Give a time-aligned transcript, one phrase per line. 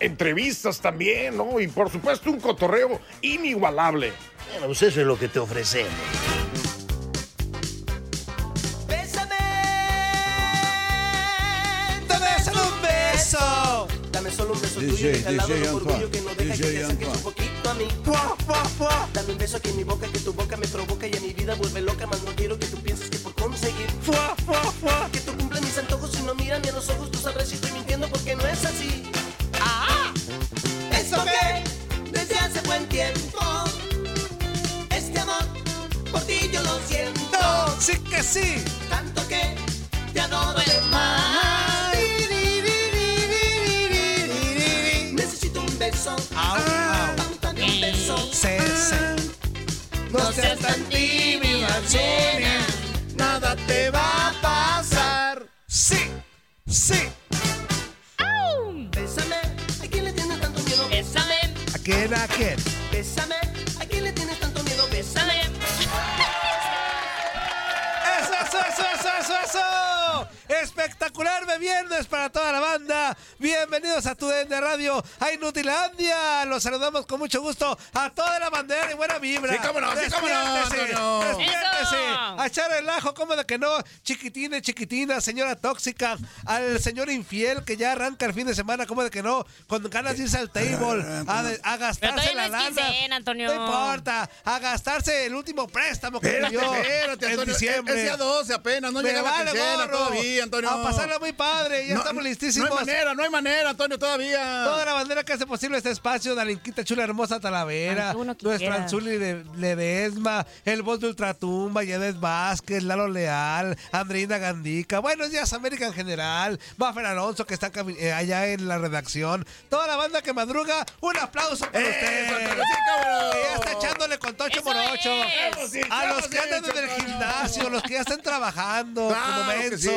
[0.00, 1.60] Entrevistas también, ¿no?
[1.60, 4.12] Y por supuesto un cotorreo inigualable.
[4.52, 5.90] Bueno, pues eso es lo que te ofrecemos.
[12.08, 13.88] Dame solo un beso.
[14.10, 16.20] Dame solo un beso DJ, tuyo que te al lado DJ lo orgullo Antoine, que
[16.20, 17.16] no deja DJ que te Antoine.
[17.16, 17.88] un poquito a mí.
[18.04, 19.08] Fuá, fuá, fuá.
[19.12, 21.32] Dame un beso aquí en mi boca que tu boca me provoca y a mi
[21.32, 25.08] vida vuelve loca, más no quiero que tú pienses que por conseguir Fuá, fuá, fuá.
[25.12, 27.54] que tú cumples mis antojos y no miras ni a los ojos, tú sabrás si
[27.54, 29.02] estoy mintiendo porque no es así.
[32.72, 33.40] Buen tiempo
[34.90, 35.44] este amor
[36.10, 38.64] por ti yo lo siento no, sí que sí.
[38.88, 39.42] tanto que
[40.12, 41.92] te adoro de más.
[45.12, 46.56] Necesito un beso, au.
[47.42, 48.16] dame un beso.
[48.32, 48.56] Sí,
[48.88, 49.30] sí.
[50.10, 52.58] No seas tan tímida, Sonia.
[53.16, 55.46] Nada te va a pasar.
[55.66, 56.00] Sí,
[56.66, 57.00] sí.
[62.42, 62.90] Quién, a quién?
[62.90, 63.41] bésame,
[70.84, 73.16] Espectacular de viernes para toda la banda.
[73.38, 76.44] Bienvenidos a tu de Radio, a Inutilandia.
[76.46, 79.52] Los saludamos con mucho gusto a toda la bandera y buena vibra.
[79.52, 81.28] Sí, cómo no, sí, cómo no, Despiértese, Antonio.
[81.28, 81.96] despiértese.
[82.36, 83.70] A echar el ajo, cómo de que no.
[84.02, 86.16] Chiquitina, y chiquitina, señora tóxica.
[86.46, 89.46] Al señor infiel que ya arranca el fin de semana, cómo de que no.
[89.68, 92.66] Con ganas de irse al table a, de- a gastarse la no lana.
[92.66, 93.54] quincena, Antonio.
[93.54, 94.28] No importa.
[94.44, 96.56] A gastarse el último préstamo que espérate,
[97.26, 97.44] en Antonio.
[97.54, 97.94] diciembre.
[97.94, 99.98] Es día 12 apenas, no llega la vale quincena gorro.
[99.98, 100.71] todavía, Antonio.
[100.72, 102.70] A pasarla muy padre, ya No, estamos no listísimos.
[102.70, 104.62] hay manera, no hay manera, Antonio, todavía.
[104.64, 108.74] Toda la bandera que hace posible este espacio, Dalinquita Chula Hermosa Talavera, no nuestra.
[108.74, 115.52] Anzuli Le- Ledesma, el voz de Ultratumba, Yedes Vázquez, Lalo Leal, Andreina Gandica, buenos días
[115.52, 120.22] América en general, Buffer Alonso que está eh, allá en la redacción, toda la banda
[120.22, 122.28] que madruga, un aplauso para Eso, usted.
[122.28, 123.30] Antonio, sí, cómo no.
[123.32, 125.22] Que ya está echándole con Tocho Eso Morocho.
[125.24, 125.90] es.
[125.90, 129.70] A los que andan en el gimnasio, los que ya están trabajando Claro como que
[129.70, 129.92] mensos,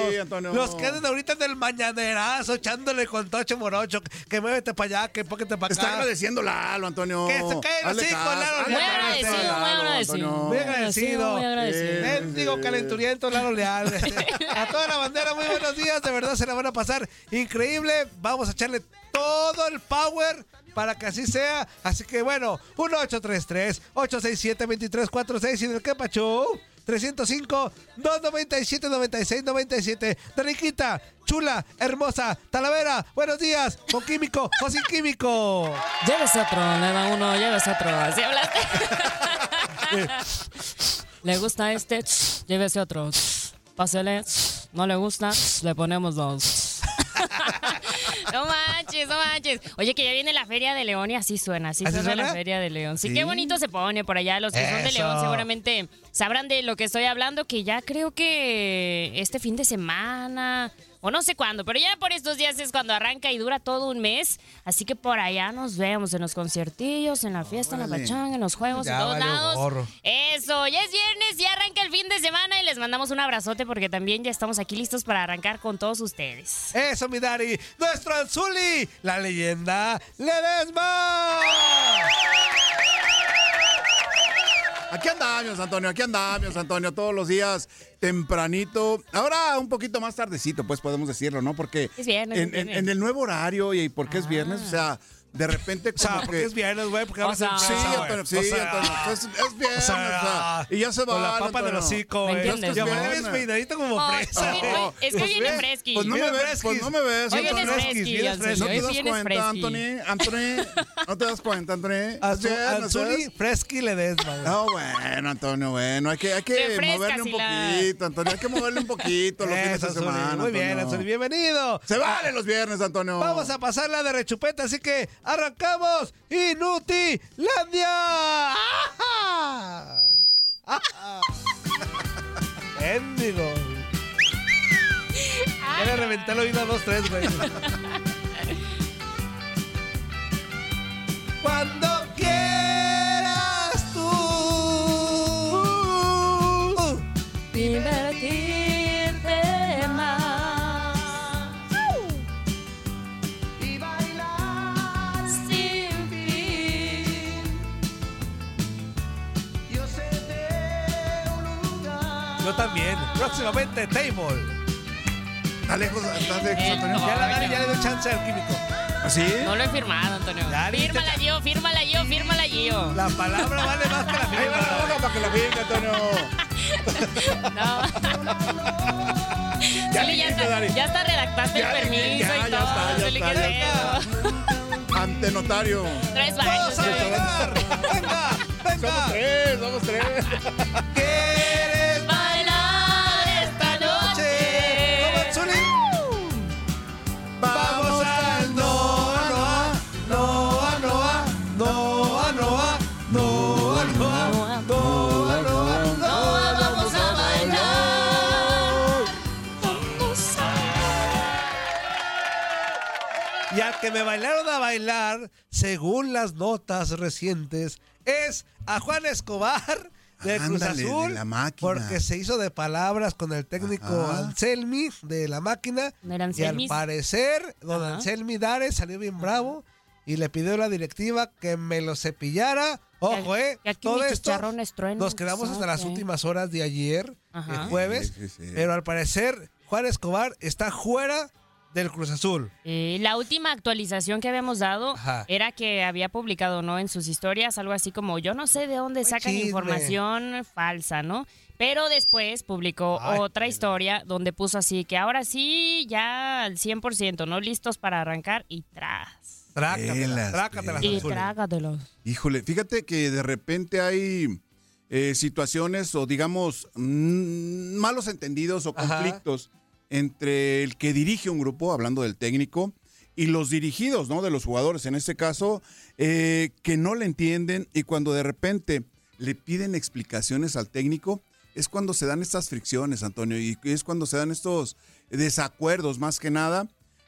[0.66, 4.02] nos queden ahorita en el mañanerazo echándole con Tocho Morocho.
[4.30, 5.82] Que muévete para allá, que póquete para acá.
[5.82, 7.28] Está agradeciendo Lalo, Antonio.
[7.28, 8.68] Que se cae el hocico, Lalo.
[8.68, 9.58] Muy agradecido,
[10.48, 11.34] muy agradecido.
[11.38, 12.56] Muy agradecido.
[12.56, 13.88] Muy calenturiento, Lalo Leal.
[14.56, 16.02] A toda la bandera, muy buenos días.
[16.02, 18.08] De verdad se la van a pasar increíble.
[18.22, 21.68] Vamos a echarle todo el power para que así sea.
[21.84, 26.60] Así que bueno, 1833 867 2346 y del Quepachú.
[26.86, 30.18] 305 297 96 97.
[30.38, 35.74] Riquita, chula, hermosa, Talavera, buenos días, con químico o sin químico.
[36.06, 38.60] Lleves otro, le da uno, lleves otro, así hablaste.
[41.24, 42.04] le gusta este,
[42.48, 43.10] llévese otro.
[43.76, 44.24] Pásele,
[44.72, 45.32] no le gusta,
[45.64, 46.82] le ponemos dos.
[48.34, 48.46] no
[49.08, 49.74] manches, no manches.
[49.78, 52.24] Oye, que ya viene la Feria de León y así suena, así, ¿Así suena, suena?
[52.28, 52.98] la Feria de León.
[52.98, 53.14] Sí, Sí.
[53.14, 54.40] qué bonito se pone por allá.
[54.40, 54.92] Los que son de.
[54.92, 59.66] León seguramente sabrán de lo que estoy hablando, que ya creo que este fin de
[59.66, 60.72] semana,
[61.02, 63.90] o no sé cuándo, pero ya por estos días es cuando arranca y dura todo
[63.90, 64.40] un mes.
[64.64, 68.36] Así que por allá nos vemos en los conciertillos, en la fiesta, en la pachanga,
[68.36, 69.56] en los juegos, Ya en todos lados.
[69.56, 69.88] gorro.
[70.56, 73.66] Eso, ya es viernes, ya arranca el fin de semana y les mandamos un abrazote
[73.66, 76.74] porque también ya estamos aquí listos para arrancar con todos ustedes.
[76.74, 77.60] Eso, mi Dari.
[77.78, 81.40] Nuestro Anzuli, la leyenda Ledesma.
[84.92, 87.68] Aquí andamos, Antonio, aquí andamos, Antonio, todos los días
[88.00, 89.04] tempranito.
[89.12, 91.54] Ahora un poquito más tardecito, pues podemos decirlo, ¿no?
[91.54, 94.30] Porque Es viernes, en, el nuevo horario y porque es Ah.
[94.30, 95.00] viernes, o sea,
[95.36, 96.46] de repente O sea, como porque que...
[96.46, 97.74] es viernes, güey, porque en sea, Sí.
[97.74, 101.02] Antonio, sí, O sea, Antonio, es, es viernes, o sea, o sea, y ya se
[101.06, 101.14] va.
[101.14, 102.50] Con la papa del hocico, ¿Me güey.
[102.50, 102.86] entiendes, Y no?
[102.86, 104.74] aparte vienes peinadito como fresa, hoy- güey.
[104.76, 105.94] hoy- es que Pues viene ves, fresqui.
[105.94, 107.34] Pues no me ves, pues no me ves.
[107.34, 108.24] Hoy Vienes fresqui.
[108.60, 109.50] ¿No te hoy das cuenta.
[109.50, 110.02] Anthony?
[110.08, 110.66] Anthony,
[111.08, 112.18] ¿no te das cuenta, Anthony?
[112.90, 113.30] ¿sabes?
[113.38, 114.44] Fresqui Ledesma, güey.
[114.46, 118.80] No, bueno, Antonio, bueno, hay que, hay que moverle un poquito, Antonio, hay que moverle
[118.80, 120.36] un poquito los fines de semana.
[120.38, 121.06] Muy bien, Antonio.
[121.06, 121.82] Bienvenido.
[121.86, 123.20] Se vale los viernes, Antonio.
[123.20, 127.88] Vamos a pasarla de rechupeta, así que arrancamos Inutilandia.
[127.88, 128.56] ¡Ah!
[130.66, 130.80] ¡Ah!
[130.96, 131.22] ah.
[132.80, 133.52] Éndigo.
[135.78, 137.28] Voy reventar la oído dos, tres, güey.
[141.42, 142.95] Cuando quieras.
[163.18, 164.56] Próximamente, Table.
[165.62, 167.08] Está lejos, está lejos, Antonio.
[167.08, 168.56] Ya, la, ya le doy chance al químico.
[169.04, 169.26] ¿Así?
[169.44, 170.46] No lo he firmado, Antonio.
[170.52, 170.88] Ya, viste.
[170.90, 172.94] Fírmala, Gio, fírmala, Gio, fírmala, Gio.
[172.94, 174.84] La palabra vale más que la Ahí va la firma.
[174.84, 175.92] hoja para que la firme, Antonio.
[177.56, 177.82] No.
[179.94, 182.68] Ya le ya, está, ya está redactaste Ya, el permiso ya, y ya todo.
[182.68, 185.00] está, ya está, ¿qué ya pedo?
[185.00, 185.84] Ante notario.
[186.14, 186.78] Traes varios.
[186.78, 186.92] ¡Vamos a Zuli.
[187.00, 187.54] bailar!
[187.94, 188.30] ¡Venga!
[188.30, 189.06] Somos ¡Venga!
[189.12, 190.26] tres, somos tres.
[190.94, 191.45] ¿Quieres
[214.06, 219.92] bailaron a bailar, según las notas recientes, es a Juan Escobar
[220.24, 221.14] de Cruz Ándale, de Azul.
[221.14, 221.74] la máquina.
[221.74, 224.20] Porque se hizo de palabras con el técnico Ajá.
[224.20, 225.94] Anselmi de la máquina.
[226.04, 227.96] ¿No era y al parecer, don Ajá.
[227.96, 229.64] Anselmi Dares salió bien bravo
[230.06, 232.80] y le pidió a la directiva que me lo cepillara.
[233.00, 233.60] Ojo, eh.
[233.64, 234.32] que todo esto
[234.96, 235.88] nos quedamos hasta las ok.
[235.88, 237.64] últimas horas de ayer, Ajá.
[237.64, 238.14] el jueves.
[238.16, 238.52] Sí, sí, sí.
[238.56, 241.30] Pero al parecer, Juan Escobar está fuera
[241.76, 242.50] del Cruz Azul.
[242.64, 245.26] Eh, la última actualización que habíamos dado Ajá.
[245.28, 246.80] era que había publicado, ¿no?
[246.80, 249.48] En sus historias algo así como, yo no sé de dónde sacan chisme.
[249.48, 251.28] información falsa, ¿no?
[251.58, 257.28] Pero después publicó Ay, otra historia donde puso así que ahora sí, ya al 100%,
[257.28, 257.40] ¿no?
[257.40, 259.52] Listos para arrancar y tras.
[259.54, 261.14] Trácatelas, Telas, trácatelas, Y Anzuli.
[261.14, 261.98] trágatelos.
[262.04, 264.28] Híjole, fíjate que de repente hay
[264.90, 269.00] eh, situaciones o digamos mm, malos entendidos o Ajá.
[270.00, 272.74] Entre el que dirige un grupo, hablando del técnico,
[273.16, 274.22] y los dirigidos, ¿no?
[274.22, 275.62] De los jugadores, en este caso,
[275.98, 278.84] eh, que no le entienden y cuando de repente
[279.18, 281.22] le piden explicaciones al técnico,
[281.56, 284.76] es cuando se dan estas fricciones, Antonio, y es cuando se dan estos
[285.10, 286.68] desacuerdos más que nada.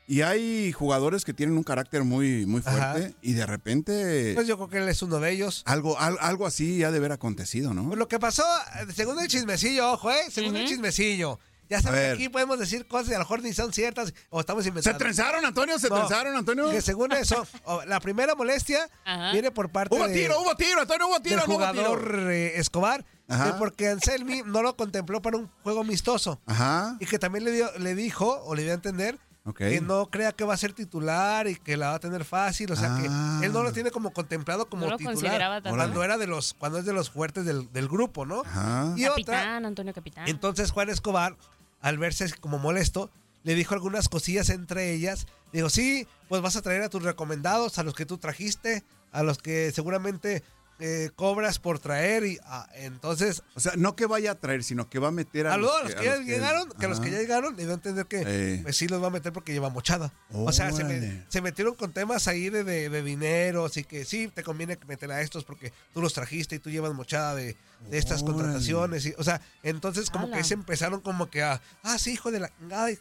[0.10, 2.94] Y hay jugadores que tienen un carácter muy, muy Ajá.
[2.94, 5.64] fuerte y de repente Pues yo creo que él es uno de ellos.
[5.66, 7.86] algo, al- algo así ya de haber acontecido, ¿no?
[7.88, 8.44] Pues lo que pasó,
[8.80, 10.32] eh, según el chismecillo, ojo, ¿eh?
[10.32, 11.42] Según el chismecillo.
[11.70, 14.14] Ya saben A que aquí podemos decir cosas y a lo mejor ni son ciertas
[14.30, 14.98] o estamos ¿Se inventando.
[14.98, 15.78] trenzaron, Antonio?
[15.80, 16.70] ¿Se No, trenzaron, Antonio?
[16.70, 17.46] Que según eso,
[17.86, 19.32] la primera molestia Ajá.
[19.34, 22.30] viene por parte Hubo de- tiro, hubo tiro, Antonio, hubo tiro, del hubo jugador tiro.
[22.32, 26.40] eh, Escobar, que porque Anselmi no lo contempló para un juego amistoso.
[26.46, 26.96] Ajá.
[27.00, 29.18] Y que también le, dio, le dijo, o le dio a entender,
[29.56, 32.70] que no crea que va a ser titular y que la va a tener fácil.
[32.70, 33.38] O sea, Ah.
[33.40, 35.62] que él no lo tiene como contemplado como No lo titular.
[35.64, 38.42] Cuando era de los, cuando es de los fuertes del, del grupo, ¿no?
[38.42, 38.94] Ajá.
[38.98, 40.28] Y otra, Capitán, Antonio Capitán.
[40.28, 41.38] entonces Juan Escobar,
[41.82, 43.10] al verse como molesto,
[43.44, 45.28] le dijo algunas cosillas entre ellas.
[45.54, 49.24] Dijo, sí, pues vas a traer a tus recomendados, a los que tú trajiste, a
[49.24, 50.44] los que seguramente
[50.80, 52.24] eh, cobras por traer.
[52.26, 55.48] y ah, Entonces, O sea, no que vaya a traer, sino que va a meter
[55.48, 57.56] a, a, los, a los que, ya los llegaron, que a los que ya llegaron,
[57.56, 58.60] le dio a entender que Eh.
[58.64, 60.14] pues sí los va a meter porque lleva mochada.
[60.32, 61.26] O sea, se, me- Órale.
[61.30, 65.12] se metieron con temas ahí de, de, de dinero, así que sí, te conviene meter
[65.12, 67.58] a estos porque tú los trajiste y tú llevas mochada de,
[67.90, 68.38] de estas Órale.
[68.38, 69.06] contrataciones.
[69.06, 70.38] Y, o sea, entonces como Ala.
[70.38, 72.52] que se empezaron como que a, ah, sí, hijo de la...
[72.72, 72.98] Ay,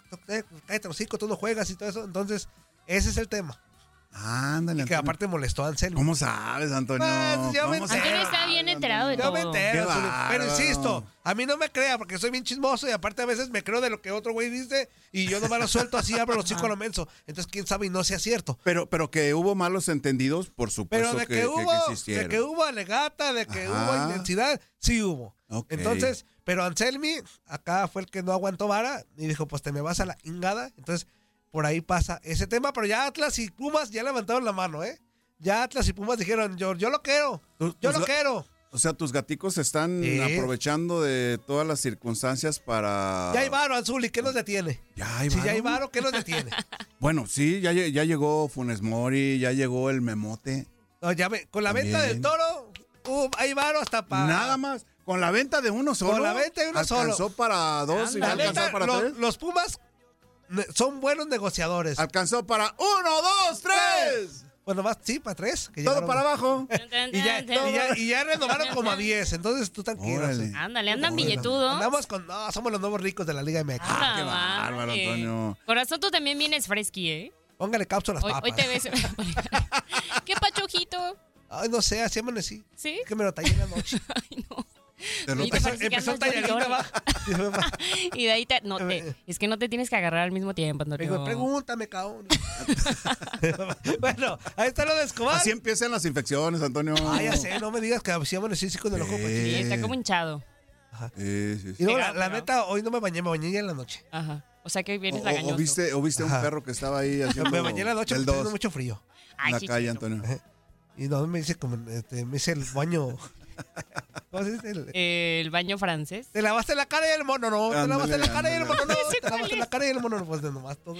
[0.67, 2.05] cállate los hocico, tú no juegas y todo eso.
[2.05, 2.49] Entonces,
[2.87, 3.61] ese es el tema.
[4.19, 4.99] Ándale, Y que Antonio.
[5.11, 5.99] aparte molestó a Anselmo.
[5.99, 7.07] ¿Cómo sabes, Antonio?
[7.07, 8.03] Pues, yo me ¿Cómo entero.
[8.17, 9.55] Antonio está bien enterado de Yo me todo.
[9.55, 12.93] entero, Qué Zuli, pero insisto, a mí no me crea porque soy bien chismoso y
[12.93, 15.69] aparte a veces me creo de lo que otro güey dice y yo nomás lo
[15.69, 17.07] suelto así, abro los a lo menso.
[17.27, 18.59] Entonces, quién sabe y no sea cierto.
[18.65, 22.31] Pero, pero que hubo malos entendidos, por supuesto Pero de que, que, hubo, de existieron.
[22.31, 23.91] que hubo alegata, de que Ajá.
[23.91, 25.37] hubo intensidad, sí hubo.
[25.69, 29.81] Entonces, pero Anselmi, acá fue el que no aguantó vara y dijo, pues te me
[29.81, 30.73] vas a la ingada.
[30.77, 31.07] Entonces,
[31.51, 35.01] por ahí pasa ese tema, pero ya Atlas y Pumas ya levantaron la mano, ¿eh?
[35.39, 38.47] ya Atlas y Pumas dijeron, yo, yo lo quiero, yo tus lo quiero.
[38.73, 40.21] O sea, tus gaticos están Sí.
[40.21, 43.31] aprovechando de todas las circunstancias para.
[43.33, 44.81] Ya hay varo, Azul, ¿y qué nos detiene?
[44.97, 45.75] Ya hay Si ya hay varo.
[45.77, 46.51] varo, ¿qué nos detiene?
[46.99, 50.67] Bueno, sí, ya, ya llegó Funes Mori, ya llegó el Memote.
[51.03, 52.73] No, ya con la venta del toro,
[53.07, 54.27] uh, hay varo hasta para...
[54.27, 54.87] Nada más.
[55.05, 56.13] Con la venta de uno solo.
[56.13, 57.37] Con la venta de uno alcanzó solo.
[57.37, 59.17] para dos y va a alcanzar para tres.
[59.19, 59.79] los Pumas
[60.75, 61.99] son buenos negociadores.
[61.99, 64.45] Alcanzó para uno, dos, tres.
[64.65, 65.69] Bueno, más, sí, para tres.
[65.73, 66.09] que Todo llegaron.
[66.09, 66.69] para abajo.
[67.13, 70.25] Y ya, y ya, y ya renovaron como a 10, entonces tú tranquilo.
[70.25, 70.53] Órale.
[70.57, 71.73] Ándale, andan Bueno, billetudos.
[71.75, 73.79] Andamos con, no, somos los nuevos ricos de la Liga MX.
[73.83, 74.93] Ah, qué bárbaro.
[74.93, 75.57] Antonio.
[75.67, 77.33] Corazón, tú también vienes fresqui, ¿eh?
[77.57, 78.51] Póngale cápsulas Hoy, papas.
[78.51, 78.83] hoy te ves.
[80.25, 81.17] ¿Qué pachojito?
[81.49, 82.65] Ay, no sé, así amanecí.
[82.75, 82.99] ¿Sí?
[83.03, 84.01] Es que me lo tallé en la noche.
[84.15, 84.66] Ay, no.
[85.27, 85.69] Te lo- Empezó,
[87.29, 87.71] y abajo.
[88.15, 90.85] De ahí te, no te, es que no te tienes que agarrar al mismo tiempo,
[90.87, 91.13] Me Antonio.
[91.13, 92.27] dijo, pregúntame, cabrón.
[94.01, 95.37] bueno, ahí está lo de Escobar.
[95.37, 96.95] Así empiezan las infecciones, Antonio.
[97.07, 99.55] Ah, ya sé, no me digas que así amanecí sí con el ojo Sí.
[99.57, 100.43] Está como hinchado.
[101.17, 101.83] Sí, sí, sí.
[101.83, 104.03] Y luego, la, la neta, hoy no me bañé, me bañé ya en la noche.
[104.11, 104.45] Ajá.
[104.65, 105.55] O sea que hoy vienes o- lagañoso.
[105.55, 108.15] o viste, o viste un perro que estaba ahí haciendo Me bañé en la noche
[108.17, 109.03] dos mucho frío.
[109.37, 109.91] Ay, en la calle.
[109.91, 110.23] Antonio.
[110.97, 113.09] Y no me hice como, este, me hice el baño.
[114.31, 114.71] ¿Cómo se dice?
[114.71, 116.29] El- el baño francés.
[116.33, 117.71] Te lavaste la cara y el mono, no.
[117.71, 118.95] Te lavaste la cara y el mono, no.
[118.95, 120.25] Te lavaste la cara y el mono, no.
[120.27, 120.97] Pues de nomás todo.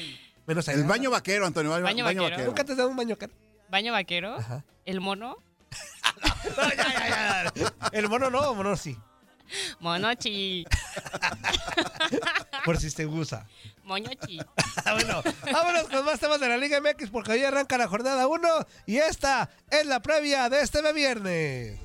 [0.47, 0.79] Menos allá.
[0.79, 1.71] El baño vaquero, Antonio.
[1.73, 2.31] Baño, Baño baño vaquero.
[2.37, 2.47] vaquero.
[2.51, 3.33] ¿Nunca te has dado un baño cara?
[3.69, 4.37] Baño vaquero.
[4.37, 4.65] Ajá.
[4.85, 5.37] El mono.
[6.57, 7.75] No, ya, ya, ya.
[7.93, 8.97] El mono no, mono sí.
[9.81, 10.65] Monochi.
[12.65, 13.47] Por si te gusta.
[13.85, 14.39] Moñochi.
[14.93, 15.23] bueno,
[15.53, 18.49] vámonos con más temas de la Liga MX porque hoy arranca la jornada 1
[18.87, 21.79] y esta es la previa de este viernes.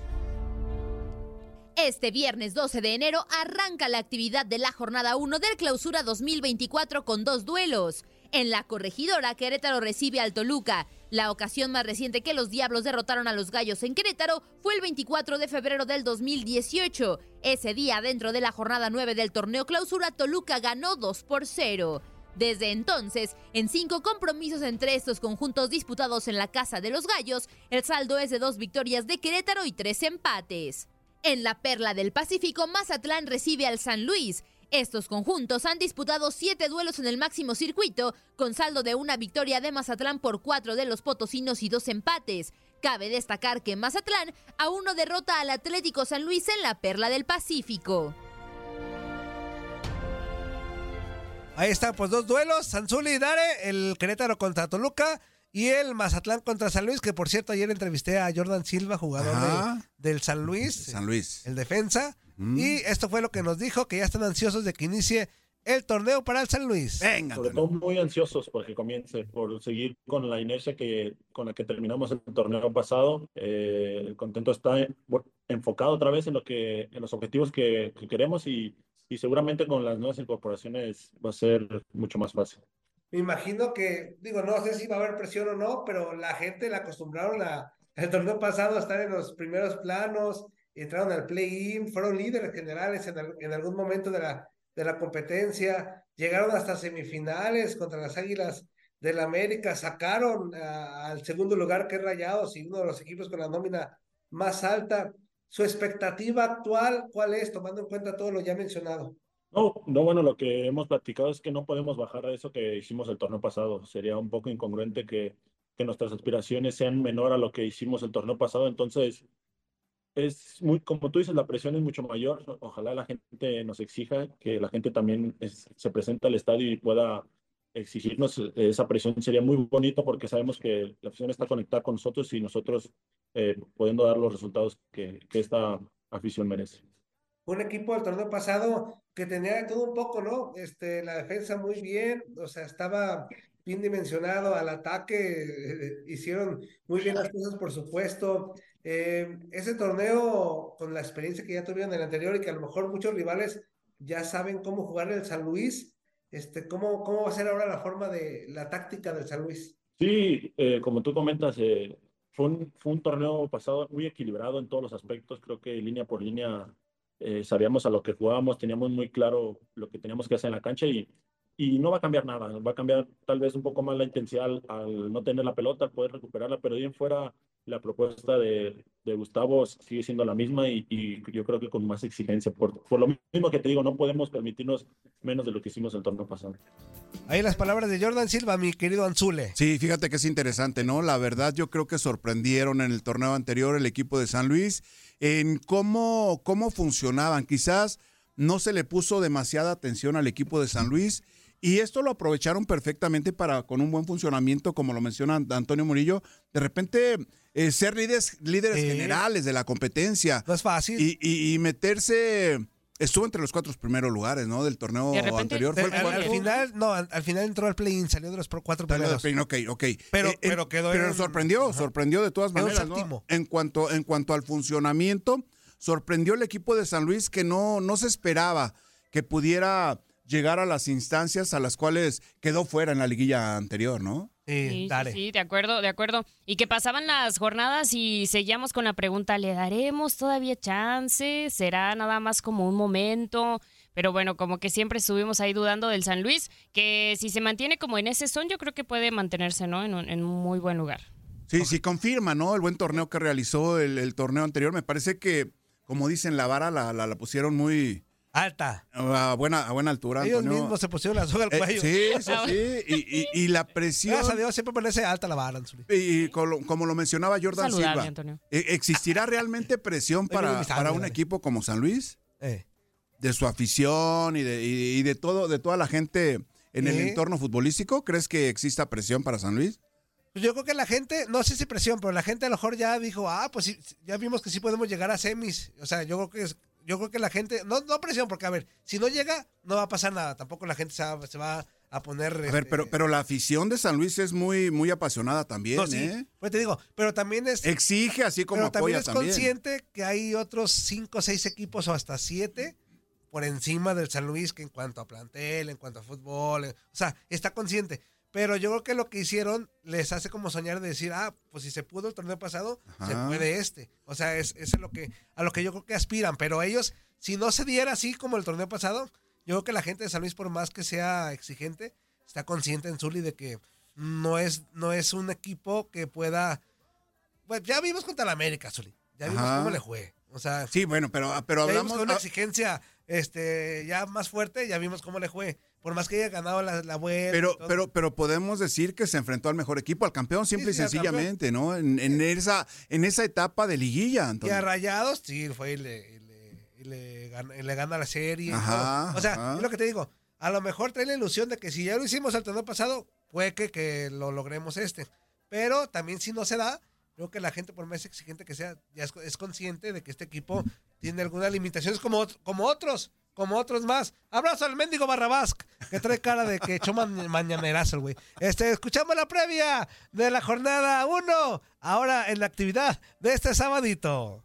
[1.77, 7.05] Este viernes 12 de enero arranca la actividad de la jornada 1 del Clausura 2024
[7.05, 8.03] con dos duelos.
[8.33, 10.87] En la corregidora, Querétaro recibe al Toluca.
[11.09, 14.81] La ocasión más reciente que los Diablos derrotaron a los Gallos en Querétaro fue el
[14.81, 17.19] 24 de febrero del 2018.
[17.41, 22.01] Ese día, dentro de la jornada 9 del torneo Clausura, Toluca ganó 2 por 0.
[22.35, 27.49] Desde entonces, en cinco compromisos entre estos conjuntos disputados en la Casa de los Gallos,
[27.69, 30.87] el saldo es de dos victorias de Querétaro y tres empates.
[31.23, 34.43] En la Perla del Pacífico, Mazatlán recibe al San Luis.
[34.71, 39.61] Estos conjuntos han disputado siete duelos en el máximo circuito, con saldo de una victoria
[39.61, 42.53] de Mazatlán por cuatro de los potosinos y dos empates.
[42.81, 47.25] Cabe destacar que Mazatlán aún no derrota al Atlético San Luis en la Perla del
[47.25, 48.15] Pacífico.
[51.55, 56.41] Ahí están, pues dos duelos, Sanzuli y Dare, el Querétaro contra Toluca y el Mazatlán
[56.41, 60.45] contra San Luis, que por cierto ayer entrevisté a Jordan Silva, jugador de- del San
[60.45, 61.45] Luis, San Luis.
[61.45, 62.57] el defensa, Mm.
[62.57, 65.29] y esto fue lo que nos dijo, que ya están ansiosos de que inicie
[65.63, 66.99] el torneo para el San Luis.
[67.01, 71.53] Venga, Sobre todo muy ansiosos porque comience, por seguir con la inercia que, con la
[71.53, 73.29] que terminamos el torneo pasado.
[73.35, 74.87] Eh, el contento está
[75.47, 78.73] enfocado otra vez en, lo que, en los objetivos que, que queremos y,
[79.07, 82.61] y seguramente con las nuevas incorporaciones va a ser mucho más fácil.
[83.11, 86.33] Me imagino que, digo, no sé si va a haber presión o no, pero la
[86.35, 91.25] gente la acostumbraron a, el torneo pasado a estar en los primeros planos, entraron al
[91.25, 96.51] play-in, fueron líderes generales en, al- en algún momento de la, de la competencia, llegaron
[96.51, 98.65] hasta semifinales contra las Águilas
[99.01, 103.29] del América, sacaron a- al segundo lugar que es Rayados y uno de los equipos
[103.29, 103.97] con la nómina
[104.29, 105.11] más alta.
[105.49, 109.15] Su expectativa actual, ¿cuál es, tomando en cuenta todo lo ya mencionado?
[109.51, 112.77] No, no, bueno, lo que hemos platicado es que no podemos bajar a eso que
[112.77, 113.85] hicimos el torneo pasado.
[113.85, 115.35] Sería un poco incongruente que,
[115.77, 118.67] que nuestras aspiraciones sean menor a lo que hicimos el torneo pasado.
[118.67, 119.25] Entonces,
[120.15, 122.57] es muy, como tú dices, la presión es mucho mayor.
[122.61, 127.23] Ojalá la gente nos exija, que la gente también se presente al estadio y pueda
[127.73, 129.21] exigirnos eh, esa presión.
[129.21, 132.91] Sería muy bonito porque sabemos que la afición está conectada con nosotros y nosotros
[133.33, 135.79] eh, pudiendo dar los resultados que, que esta
[136.09, 136.83] afición merece.
[137.51, 140.53] Un equipo del torneo pasado que tenía de todo un poco, ¿no?
[140.55, 143.27] Este, la defensa muy bien, o sea, estaba
[143.65, 148.53] bien dimensionado al ataque, hicieron muy bien las cosas, por supuesto.
[148.83, 152.53] Eh, ese torneo, con la experiencia que ya tuvieron en el anterior y que a
[152.53, 153.61] lo mejor muchos rivales
[153.99, 155.95] ya saben cómo jugar el San Luis,
[156.31, 159.77] este, ¿cómo, cómo va a ser ahora la forma de la táctica del San Luis?
[159.99, 161.95] Sí, eh, como tú comentas, eh,
[162.31, 165.39] fue un, fue un torneo pasado muy equilibrado en todos los aspectos.
[165.41, 166.65] Creo que línea por línea
[167.21, 170.55] eh, sabíamos a lo que jugábamos, teníamos muy claro lo que teníamos que hacer en
[170.55, 171.07] la cancha y,
[171.57, 172.47] y no va a cambiar nada.
[172.59, 175.55] Va a cambiar tal vez un poco más la intensidad al, al no tener la
[175.55, 177.33] pelota, al poder recuperarla, pero de ahí en fuera
[177.65, 181.85] la propuesta de, de Gustavo sigue siendo la misma y, y yo creo que con
[181.85, 182.51] más exigencia.
[182.51, 184.87] Por, por lo mismo que te digo, no podemos permitirnos
[185.21, 186.55] menos de lo que hicimos el torneo pasado.
[187.27, 189.51] Ahí las palabras de Jordan Silva, mi querido Anzule.
[189.55, 191.01] Sí, fíjate que es interesante, ¿no?
[191.01, 194.83] La verdad, yo creo que sorprendieron en el torneo anterior el equipo de San Luis
[195.19, 197.45] en cómo, cómo funcionaban.
[197.45, 197.99] Quizás
[198.35, 201.23] no se le puso demasiada atención al equipo de San Luis.
[201.63, 206.23] Y esto lo aprovecharon perfectamente para, con un buen funcionamiento, como lo menciona Antonio Murillo,
[206.53, 207.17] de repente
[207.53, 210.43] eh, ser líderes, líderes generales de la competencia.
[210.47, 210.99] No es fácil.
[210.99, 212.65] Y, y- y meterse,
[212.99, 214.63] estuvo entre los cuatro primeros lugares, ¿no?
[214.63, 215.73] Del torneo De repente, anterior.
[215.73, 218.87] Fue el al, final, no, al, al final entró al play-in, salió de los cuatro
[218.87, 219.17] Salió primeros.
[219.25, 219.83] Spain, ok, ok.
[220.11, 221.77] Pero- pero quedó en- sorprendió, Ajá.
[221.77, 223.23] sorprendió de todas Quedó maneras, ¿no?
[223.27, 225.43] En cuanto, en cuanto al funcionamiento,
[225.77, 228.73] sorprendió el equipo de San Luis que no, no se esperaba
[229.11, 234.01] que pudiera llegar a las instancias a las cuales quedó fuera en la liguilla anterior,
[234.01, 234.30] ¿no?
[234.47, 235.11] Sí, Sí, sí, dale.
[235.11, 236.25] sí, de acuerdo, de acuerdo.
[236.45, 241.47] Y que pasaban las jornadas y seguíamos con la pregunta, ¿le daremos todavía chance?
[241.49, 243.61] ¿Será nada más como un momento?
[243.93, 247.77] Pero bueno, como que siempre estuvimos ahí dudando del San Luis, que si se mantiene
[247.77, 249.83] como en ese son, yo creo que puede mantenerse, ¿no?
[249.83, 251.01] En un, en un muy buen lugar.
[251.47, 252.55] Sí, sí, confirma, ¿no?
[252.55, 254.71] El buen torneo que realizó el, el torneo anterior.
[254.73, 255.51] Me parece que,
[255.83, 258.87] como dicen, la vara la, la, la pusieron muy Alta.
[258.93, 260.61] a buena, a buena altura, Ellos Antonio.
[260.61, 261.81] mismos se pusieron la soga al Eh, cuello.
[261.81, 262.83] sí, sí, sí.
[262.87, 264.13] Y, y- y la presión.
[264.15, 265.85] Gracias a Dios siempre parece alta la vara, Anzuli.
[265.89, 268.39] Y como, como lo mencionaba Jordan Saludable, Silva, Antonio.
[268.49, 271.09] ¿e- ¿existirá realmente presión para, para un dale.
[271.09, 272.19] equipo como San Luis?
[272.39, 272.65] Eh.
[273.19, 276.39] De su afición y de, y- y de todo, de toda la gente
[276.73, 277.01] en el Sí.
[277.09, 278.05] entorno futbolístico.
[278.05, 279.81] ¿Crees que exista presión para San Luis?
[280.31, 282.55] Pues yo creo que la gente, no sé si presión, pero la gente a lo
[282.55, 285.73] mejor ya dijo, ah, pues sí, ya vimos que sí podemos llegar a semis.
[285.81, 288.45] O sea, yo creo que es- yo creo que la gente, no, no presión, porque
[288.45, 290.35] a ver, si no llega, no va a pasar nada.
[290.35, 292.33] Tampoco la gente se va, se va a poner.
[292.33, 295.77] A ver, este, pero, pero la afición de San Luis es muy, muy apasionada también,
[295.77, 296.25] no, sí, ¿eh?
[296.39, 297.65] pues te digo, pero también es.
[297.65, 299.27] Exige así como pero también es también.
[299.27, 302.77] consciente que hay otros cinco o seis equipos o hasta siete
[303.31, 306.69] por encima del San Luis que en cuanto a plantel, en cuanto a fútbol, eh,
[306.69, 308.01] o sea, está consciente.
[308.31, 311.63] Pero yo creo que lo que hicieron les hace como soñar de decir, ah, pues
[311.63, 313.89] si se pudo el torneo pasado, se puede este.
[314.05, 316.37] O sea, es, es a lo que, a lo que yo creo que aspiran.
[316.37, 319.11] Pero ellos, si no se diera así como el torneo pasado,
[319.45, 321.93] yo creo que la gente de San Luis, por más que sea exigente,
[322.25, 323.59] está consciente en Zuli de que
[323.95, 326.61] no es, no es un equipo que pueda.
[327.47, 328.95] Pues ya vimos contra la América, Zuli.
[329.19, 329.57] Ya vimos Ajá.
[329.57, 330.13] cómo le fue.
[330.31, 331.91] O sea, Sí, bueno, pero, pero ya vimos hablamos.
[331.93, 332.81] con una ah, exigencia
[333.19, 335.57] este, ya más fuerte, ya vimos cómo le fue.
[335.81, 337.31] Por más que haya ganado la, la vuelta.
[337.31, 340.79] Pero, pero, pero podemos decir que se enfrentó al mejor equipo, al campeón, simple sí,
[340.79, 341.75] y sencillamente, ¿no?
[341.75, 344.61] En, en esa, en esa etapa de liguilla, Y a Antonio.
[344.61, 346.31] Rayados, sí, fue y le, y le-
[346.77, 348.53] y le gana, y le gana la serie.
[348.53, 349.13] Ajá.
[349.15, 349.55] O sea, ajá.
[349.55, 350.09] es lo que te digo.
[350.39, 353.07] A lo mejor trae la ilusión de que si ya lo hicimos el torneo pasado,
[353.29, 355.05] puede que, que lo logremos este.
[355.49, 356.79] Pero también si no se da,
[357.21, 360.23] creo que la gente, por más exigente que sea, ya es, consciente de que este
[360.23, 360.63] equipo
[360.99, 364.15] tiene algunas limitaciones como, como otros, como otros más.
[364.31, 365.53] Abrazo al mendigo Barrabás,
[365.91, 368.15] que trae cara de que echó ma- mañanerazo güey.
[368.39, 374.43] Este, escuchamos la previa de la jornada 1, ahora en la actividad de este sabadito.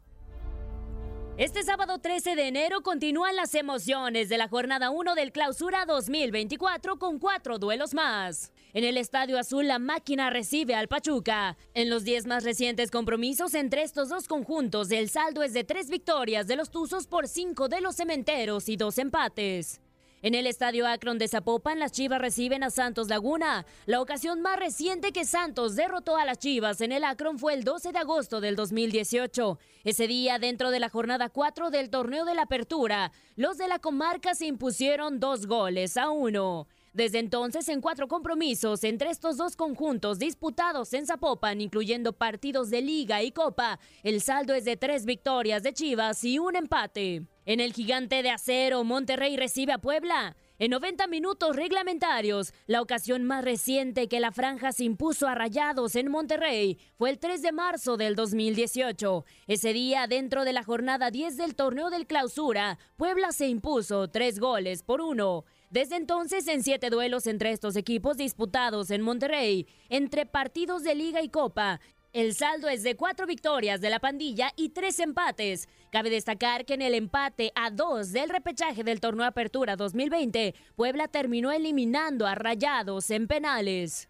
[1.38, 6.98] Este sábado 13 de enero continúan las emociones de la jornada 1 del Clausura 2024
[6.98, 8.52] con cuatro duelos más.
[8.76, 11.56] En el Estadio Azul, la máquina recibe al Pachuca.
[11.72, 15.88] En los 10 más recientes compromisos entre estos dos conjuntos, el saldo es de tres
[15.88, 19.80] victorias de los Tuzos por cinco de los Cementeros y dos empates.
[20.20, 23.64] En el Estadio Akron de Zapopan, las Chivas reciben a Santos Laguna.
[23.86, 27.64] La ocasión más reciente que Santos derrotó a las Chivas en el Akron fue el
[27.64, 29.58] 12 de agosto del 2018.
[29.84, 33.78] Ese día, dentro de la jornada 4 del torneo de la Apertura, los de la
[33.78, 36.66] comarca se impusieron dos goles a uno.
[36.96, 42.80] Desde entonces, en cuatro compromisos entre estos dos conjuntos disputados en Zapopan, incluyendo partidos de
[42.80, 47.26] Liga y Copa, el saldo es de tres victorias de Chivas y un empate.
[47.44, 50.36] En el gigante de acero, Monterrey recibe a Puebla.
[50.58, 55.96] En 90 minutos reglamentarios, la ocasión más reciente que la franja se impuso a Rayados
[55.96, 59.26] en Monterrey fue el 3 de marzo del 2018.
[59.48, 64.38] Ese día, dentro de la jornada 10 del torneo del clausura, Puebla se impuso tres
[64.40, 65.44] goles por uno.
[65.70, 71.22] Desde entonces, en siete duelos entre estos equipos disputados en Monterrey, entre partidos de Liga
[71.22, 71.80] y Copa,
[72.12, 75.68] el saldo es de cuatro victorias de la pandilla y tres empates.
[75.90, 81.08] Cabe destacar que en el empate a dos del repechaje del torneo Apertura 2020, Puebla
[81.08, 84.08] terminó eliminando a Rayados en penales.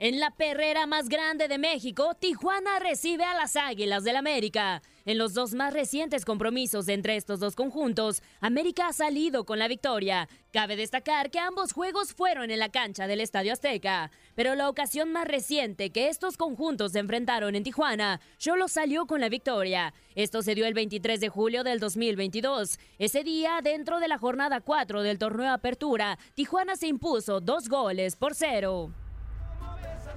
[0.00, 4.82] En la perrera más grande de México, Tijuana recibe a las Águilas del América.
[5.08, 9.66] En los dos más recientes compromisos entre estos dos conjuntos, América ha salido con la
[9.66, 10.28] victoria.
[10.52, 15.10] Cabe destacar que ambos juegos fueron en la cancha del Estadio Azteca, pero la ocasión
[15.10, 19.94] más reciente que estos conjuntos se enfrentaron en Tijuana, solo salió con la victoria.
[20.14, 22.78] Esto se dio el 23 de julio del 2022.
[22.98, 28.14] Ese día, dentro de la jornada 4 del torneo Apertura, Tijuana se impuso dos goles
[28.14, 28.92] por cero.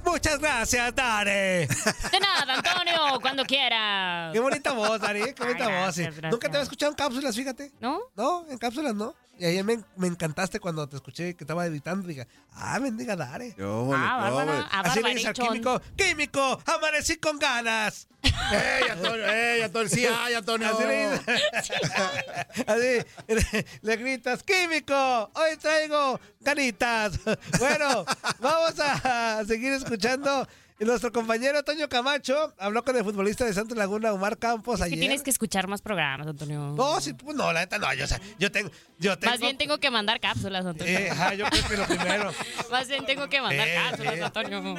[0.05, 1.67] Muchas gracias, Dare.
[1.67, 4.29] De nada, Antonio, cuando quiera.
[4.33, 5.95] Qué bonita voz, Dari, qué bonita Ay, voz.
[5.95, 6.05] sí.
[6.23, 7.71] Nunca te había escuchado en cápsulas, fíjate.
[7.79, 7.99] ¿No?
[8.15, 9.13] No, en cápsulas no.
[9.41, 12.07] Y ayer me, me encantaste cuando te escuché que estaba editando.
[12.07, 13.55] Dije, ah, bendiga Dare.
[13.57, 14.51] Yo, Ah, bárbara.
[14.51, 14.67] vole.
[14.71, 18.07] Ah, Así le dice al químico, químico, amanecí con ganas.
[18.21, 19.25] ¡Ey, Antonio!
[19.27, 19.89] ¡Ey, Antonio!
[19.89, 20.67] ¡Sí hay, Antonio!
[20.69, 21.41] Así le, dice.
[22.67, 24.93] Así, le gritas, químico,
[25.33, 27.19] hoy traigo ganitas.
[27.57, 28.05] Bueno,
[28.39, 30.47] vamos a seguir escuchando.
[30.85, 34.85] Nuestro compañero Toño Camacho habló con el futbolista de Santos Laguna, Omar Campos, Es que
[34.93, 34.99] ayer.
[34.99, 36.73] tienes que escuchar más programas, Antonio.
[36.75, 39.31] No, sí, pues no, la neta no, yo, o sea, yo tengo, yo tengo.
[39.31, 40.97] Más bien tengo que mandar cápsulas, Antonio.
[40.97, 42.31] Eh, ajá, yo creo que lo primero.
[42.71, 44.23] Más bien tengo que mandar Eh, cápsulas, eh.
[44.23, 44.61] Antonio.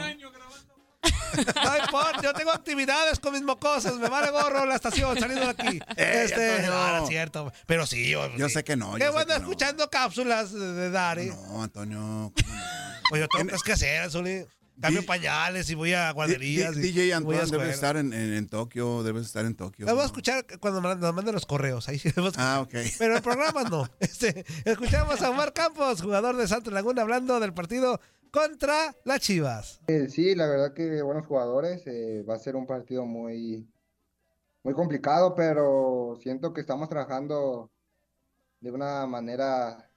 [1.35, 5.51] No importa, yo tengo actividades con mis mocosos, me vale gorro la estación saliendo de
[5.51, 5.81] aquí.
[5.97, 8.55] Eh, este, ah, no es cierto, pero sí, yo, Yo sí.
[8.55, 8.95] sé que no.
[8.97, 9.39] Qué bueno que no.
[9.39, 11.27] escuchando cápsulas de, de Dari.
[11.31, 11.99] No, Antonio.
[11.99, 12.63] ¿cómo no?
[13.09, 14.45] Pues yo tengo cosas que hacer, Zuli.
[14.81, 16.75] Cambio pañales y voy a guarderías.
[16.75, 19.55] D- y DJ voy a Antoine debe estar en, en- en Tokio, debes estar en
[19.55, 19.87] Tokio.
[19.87, 21.89] Vamos a escuchar cuando nos manden los correos.
[21.89, 22.75] Ahí sí debemos Ah, ok.
[22.99, 23.89] Pero el programa no.
[24.01, 29.81] Este, escuchamos a Omar Campos, jugador de Santos Laguna, hablando del partido contra las Chivas.
[29.89, 31.83] Eh, sí, la verdad que buenos jugadores.
[31.87, 33.69] eh, va a ser un partido muy,
[34.65, 37.71] muy complicado, pero siento que estamos trabajando
[38.61, 39.91] de una manera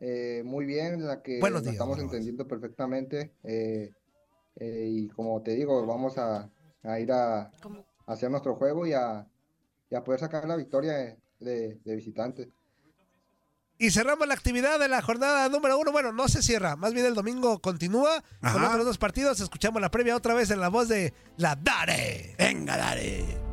[0.00, 3.32] eh, muy bien, en la que Buenos nos días, estamos entendiendo perfectamente.
[3.44, 3.92] eh,
[4.58, 6.48] eh, y como te digo, vamos a,
[6.82, 7.50] a ir a, a
[8.06, 9.26] hacer nuestro juego y a,
[9.90, 12.48] y a poder sacar la victoria de, de visitantes.
[13.78, 15.92] Y cerramos la actividad de la jornada número uno.
[15.92, 18.70] Bueno, no se cierra, más bien el domingo continúa con Ajá.
[18.70, 19.38] otros dos partidos.
[19.40, 22.34] Escuchamos la previa otra vez en la voz de la Dare.
[22.38, 23.45] Venga, dale.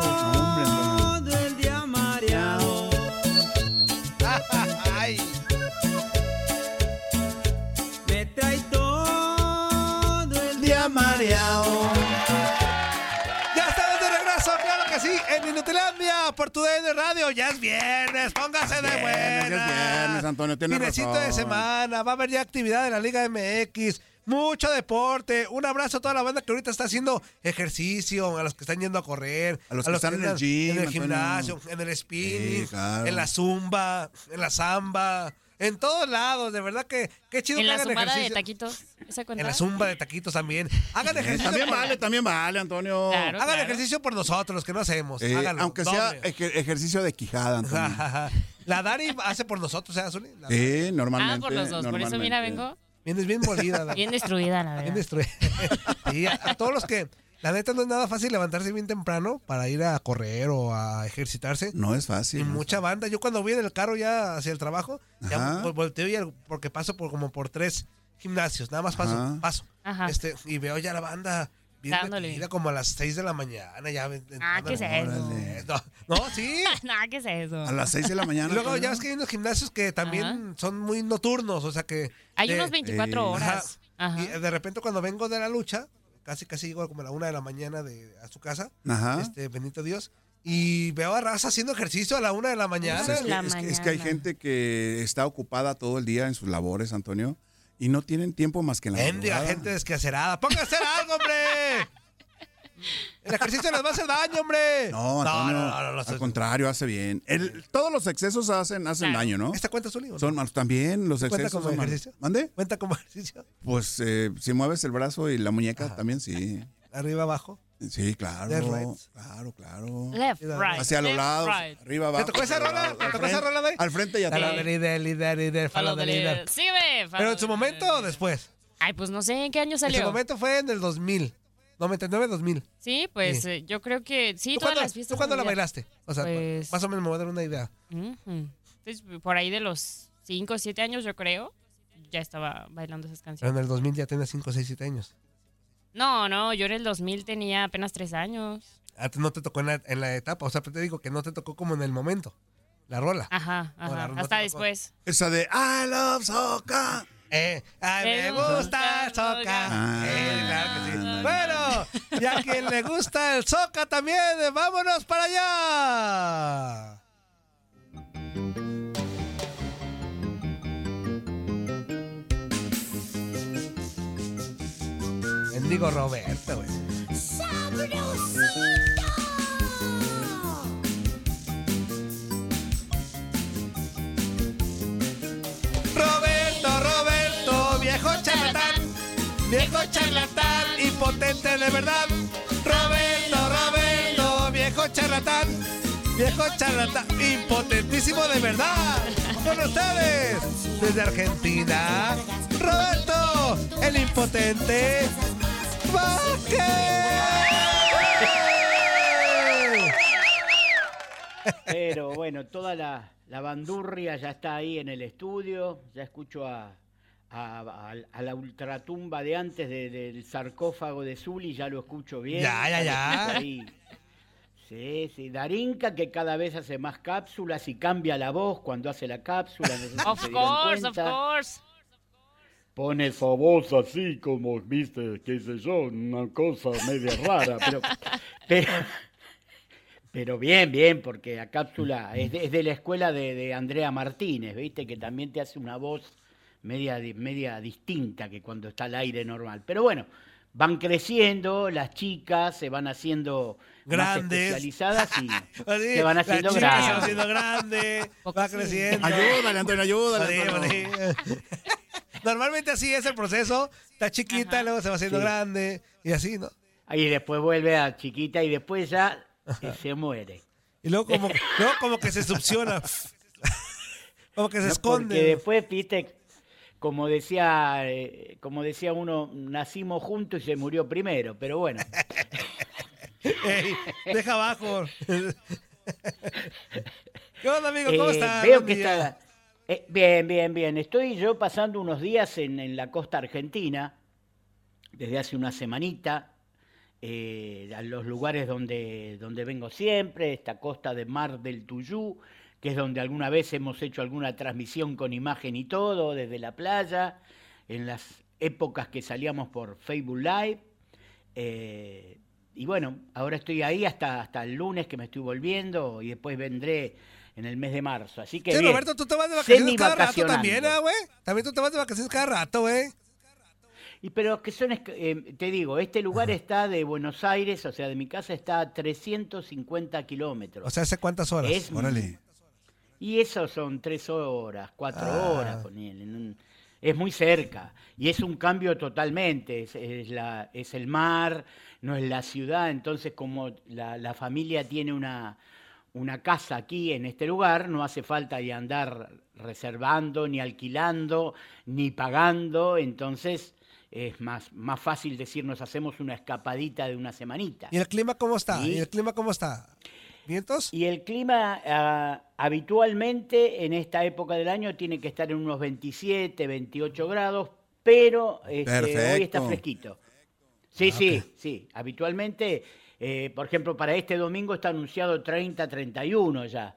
[16.40, 17.31] Por tu DN Radio.
[17.33, 19.46] Ya es viernes, póngase de buena.
[19.46, 21.26] ya es viernes, Antonio, Finecito razón.
[21.26, 24.00] de semana, va a haber ya actividad de la Liga MX.
[24.24, 25.46] Mucho deporte.
[25.50, 28.81] Un abrazo a toda la banda que ahorita está haciendo ejercicio, a los que están
[28.81, 30.90] yendo a correr, A los que están en el gym, en el Antonio.
[31.03, 33.07] gimnasio, en el spinning, Sí, claro.
[33.07, 36.53] en la zumba, en la samba, en todos lados.
[36.53, 38.35] De verdad que qué chido En que la hagan zumbada de ejercicio.
[38.35, 38.81] taquitos.
[39.09, 39.40] ¿Esa cuenta?
[39.42, 40.68] En la zumba de taquitos también.
[40.94, 41.51] Hagan ejercicio.
[41.51, 43.11] También vale, también vale, Antonio.
[43.12, 43.40] Claro.
[43.40, 45.23] Hagan ejercicio por nosotros, los que no hacemos.
[45.23, 46.20] Eh, Háganlo, aunque sea doble.
[46.25, 47.96] ejercicio de quijada, Antonio.
[48.66, 50.29] La Dari hace por nosotros, ¿eh, Azuli?
[50.49, 51.35] Sí, normalmente.
[51.37, 51.87] Ah, por los dos.
[51.87, 53.85] Por eso, mira, vengo Vienes bien molida.
[53.85, 54.94] la- bien destruida, la bien verdad.
[54.94, 55.29] destruida.
[56.12, 57.09] Sí, a, a todos los que...
[57.42, 61.07] La neta no es nada fácil levantarse bien temprano para ir a correr o a
[61.07, 61.70] ejercitarse.
[61.74, 62.40] No es fácil.
[62.40, 63.09] Y no mucha banda.
[63.09, 65.62] Yo cuando voy en el carro ya hacia el trabajo, ya Ajá.
[65.62, 67.87] vol- volteo y el- porque paso por como por tres
[68.18, 68.70] gimnasios.
[68.70, 69.38] Nada más paso, Ajá.
[69.40, 69.64] paso.
[69.85, 70.07] Ajá.
[70.11, 71.50] Este, y veo ya la banda
[71.81, 72.29] bien Dándole.
[72.29, 73.90] metida como a las 6 de la mañana.
[73.90, 74.05] Ya,
[74.42, 75.31] Ah, ¿qué es eso?
[75.66, 76.62] No, no, sí.
[76.83, 77.57] Nada, ¿qué es eso?
[77.66, 78.50] A las 6 de la mañana.
[78.50, 81.85] Y luego ya ves que hay unos gimnasios que también son muy nocturnos, o sea
[81.85, 82.11] que...
[82.37, 83.79] Hay de- unos 24 eh, horas.
[83.96, 84.14] Ajá.
[84.14, 84.22] Ajá.
[84.37, 85.87] Y de repente cuando vengo de la lucha,
[86.31, 89.21] casi casi llego como a la una de la mañana de, a su casa, Ajá.
[89.21, 90.12] este, bendito Dios,
[90.45, 93.03] y veo a raza haciendo ejercicio a la una de la mañana.
[93.05, 96.05] Pues es, que, la es que- es que hay gente que está ocupada todo el
[96.05, 97.37] día en sus labores, Antonio,
[97.81, 99.45] y no tienen tiempo más que en la madrugada.
[99.49, 100.38] gente desquacerada.
[100.38, 101.88] ¡Póngase a hacer algo, hombre!
[103.31, 104.90] El ejercicio les va a hacer daño, hombre.
[104.90, 107.23] No, Antonio, no, no, no, no, al contrario, hace bien.
[107.27, 109.53] El- todos los excesos hacen, hacen daño, ¿no?
[109.55, 110.19] ¿Esta cuenta Zuli, o no?
[110.19, 111.90] Son malos también, los ¿Cuenta excesos como son malos.
[111.93, 112.12] ejercicio?
[112.21, 112.51] ¿Mande?
[112.51, 113.45] ¿Cuenta como ejercicio?
[113.64, 116.62] Pues eh, si mueves el brazo y la muñeca también, sí.
[116.93, 117.59] Arriba, abajo.
[117.88, 118.51] Sí, claro.
[118.51, 118.99] Left, right.
[119.14, 120.11] Claro, claro.
[120.12, 120.81] Left, right.
[120.81, 121.81] Hacia los left, lados, right.
[121.81, 122.27] arriba, abajo.
[122.27, 122.88] tocó esa rola?
[122.90, 123.75] ¿Te tocó Al esa frente- rola, güey?
[123.79, 124.57] Al frente y Follow atrás.
[124.57, 126.49] the leader, leader, leader, follow the leader.
[126.49, 127.09] Sígueme.
[127.11, 128.51] ¿Pero en su momento o después?
[128.81, 130.05] Ay, pues no sé en qué año En su salió.
[130.05, 131.33] momento fue en el 2000.
[131.81, 132.62] 99, 2000.
[132.79, 133.51] Sí, pues Sí.
[133.51, 135.14] eh, yo creo que sí, ¿Tú todas cuándo, las fiestas.
[135.14, 135.87] ¿tú cuándo la bailaste?
[136.07, 137.71] O sea, Pues- más o menos me voy a dar una idea.
[137.93, 138.16] Ujú.
[138.27, 141.53] Entonces, por ahí de los 5 o 7 años, yo creo,
[142.12, 143.57] ya estaba bailando esas Pero canciones.
[143.57, 145.14] en el 2000 ya tenía 5, 6, 7 años.
[145.93, 148.64] No, no, yo en el 2000 tenía apenas 3 años.
[148.97, 150.47] Ah, no te tocó en la, en la etapa.
[150.47, 152.35] O sea, te digo que no te tocó como en el momento.
[152.88, 153.27] La rola.
[153.31, 154.09] Ajá, No, la ajá.
[154.14, 154.93] no Hasta después.
[155.07, 157.07] Esa de I love soccer.
[157.31, 159.66] Eh, a mí me gusta el soca.
[159.71, 160.97] Ah, Eh, claro que sí.
[160.99, 161.23] ándale.
[161.23, 161.87] Bueno,
[162.21, 166.97] y a quien le gusta el soca también, eh, vámonos para allá.
[175.53, 176.69] Bendigo Roberto, güey.
[189.51, 192.07] Viejo charlatán, impotente de verdad.
[192.65, 195.49] Roberto, Roberto, viejo charlatán,
[196.17, 198.99] viejo charlatán, impotentísimo de verdad.
[199.45, 202.17] Con ustedes, desde Argentina,
[202.61, 205.09] Roberto, el impotente.
[205.93, 206.61] Vázquez.
[211.67, 215.81] Pero bueno, toda la, la bandurria ya está ahí en el estudio.
[215.95, 216.77] Ya escucho a,
[217.31, 222.21] a, a- a la ultratumba de antes de- del sarcófago de Zuli, ya lo escucho
[222.21, 222.43] bien.
[222.43, 223.37] Ya, ya, ya.
[223.37, 223.64] ahí.
[224.69, 225.31] Sí, sí.
[225.31, 229.69] Darinka que cada vez hace más cápsulas y cambia la voz cuando hace la cápsula.
[229.69, 231.61] no sé si Of course, of course.
[232.75, 237.81] Pone esa voz así como, viste, qué sé yo, una cosa media rara, pero...
[238.47, 238.73] Pero,
[240.12, 243.90] pero bien, bien, porque la cápsula es de, es de la escuela de, de Andrea
[243.90, 244.87] Martínez, ¿viste?
[244.87, 246.16] Que también te hace una voz
[246.62, 249.62] media, di- media distinta que cuando está al aire normal.
[249.66, 250.07] Pero bueno,
[250.53, 254.38] van creciendo, las chicas se van haciendo más Grandes.
[254.49, 255.29] especializadas y
[255.94, 257.03] se van haciendo chica Se va grandes.
[257.03, 259.07] haciendo grande, va creciendo.
[259.07, 260.42] Ayúdale, Antonio, ayúdale.
[260.42, 260.88] Antonio.
[262.25, 263.70] Normalmente así es el proceso.
[263.92, 265.23] Está chiquita, luego se va haciendo Sí.
[265.25, 266.51] grande y así, ¿no?
[266.92, 269.25] Y después vuelve a chiquita y después ya
[269.62, 270.42] eh, se muere.
[270.83, 272.83] Y luego como, luego como que se succiona.
[274.35, 275.14] como que se No, esconde.
[275.14, 276.16] Porque después, viste,
[276.81, 281.85] como decía, eh, como decía uno, nacimos juntos y se murió primero, pero bueno.
[283.45, 283.81] Ey,
[284.12, 284.90] deja abajo.
[287.40, 287.95] ¿Qué onda, amigo?
[287.97, 288.43] ¿Cómo Eh, estás?
[288.43, 289.19] Veo que está.
[289.69, 290.79] eh, bien, bien, bien.
[290.79, 293.99] Estoy yo pasando unos días en, en la costa argentina,
[294.93, 296.35] desde hace una semanita,
[297.03, 302.19] a los lugares donde, donde vengo siempre, esta costa de Mar del Tuyú,
[302.61, 306.55] que es donde alguna vez hemos hecho alguna transmisión con imagen y todo, desde la
[306.57, 307.18] playa,
[307.68, 310.61] en las épocas que salíamos por Facebook Live.
[311.35, 312.18] Eh,
[312.55, 316.37] y bueno, ahora estoy ahí hasta, hasta el lunes que me estoy volviendo y después
[316.37, 316.96] vendré
[317.37, 318.20] en el mes de marzo.
[318.20, 320.94] Así que Sí, bien, Roberto, tú te vas de vacaciones cada rato también, ¿ah, güey?
[321.23, 322.90] También tú te vas de vacaciones cada rato, güey.
[324.03, 327.87] Y pero que son, eh, te digo, este lugar está de Buenos Aires, o sea,
[327.88, 330.66] de mi casa está a 350 kilómetros.
[330.66, 331.51] O sea, ¿hace cuántas horas?
[331.53, 332.18] Es- Órale.
[333.01, 335.31] Y eso son tres horas, cuatro Ah.
[335.33, 336.37] horas, en un-
[336.83, 337.75] Es muy cerca.
[337.99, 339.65] Y es un cambio totalmente.
[339.65, 341.45] Es, es la, es el mar,
[341.83, 342.71] no es la ciudad.
[342.71, 345.37] Entonces, como la, la familia tiene una,
[345.93, 351.35] una casa aquí en este lugar, no hace falta ya andar reservando, ni alquilando,
[351.67, 352.79] ni pagando.
[352.79, 353.55] Entonces,
[353.91, 357.69] es más, más fácil decir, nos hacemos una escapadita de una semanita.
[357.73, 358.67] ¿Y el clima cómo está?
[358.67, 359.67] ¿Y el clima cómo está?
[360.26, 360.72] ¿Vientos?
[360.72, 365.59] Y el clima ah, habitualmente en esta época del año tiene que estar en unos
[365.59, 367.50] 27, 28 grados,
[367.83, 369.98] pero este, hoy está fresquito.
[370.70, 371.68] Sí, Ah, sí, sí.
[371.74, 372.62] Habitualmente,
[372.98, 376.76] eh, por ejemplo, para este domingo está anunciado 30, 31 ya,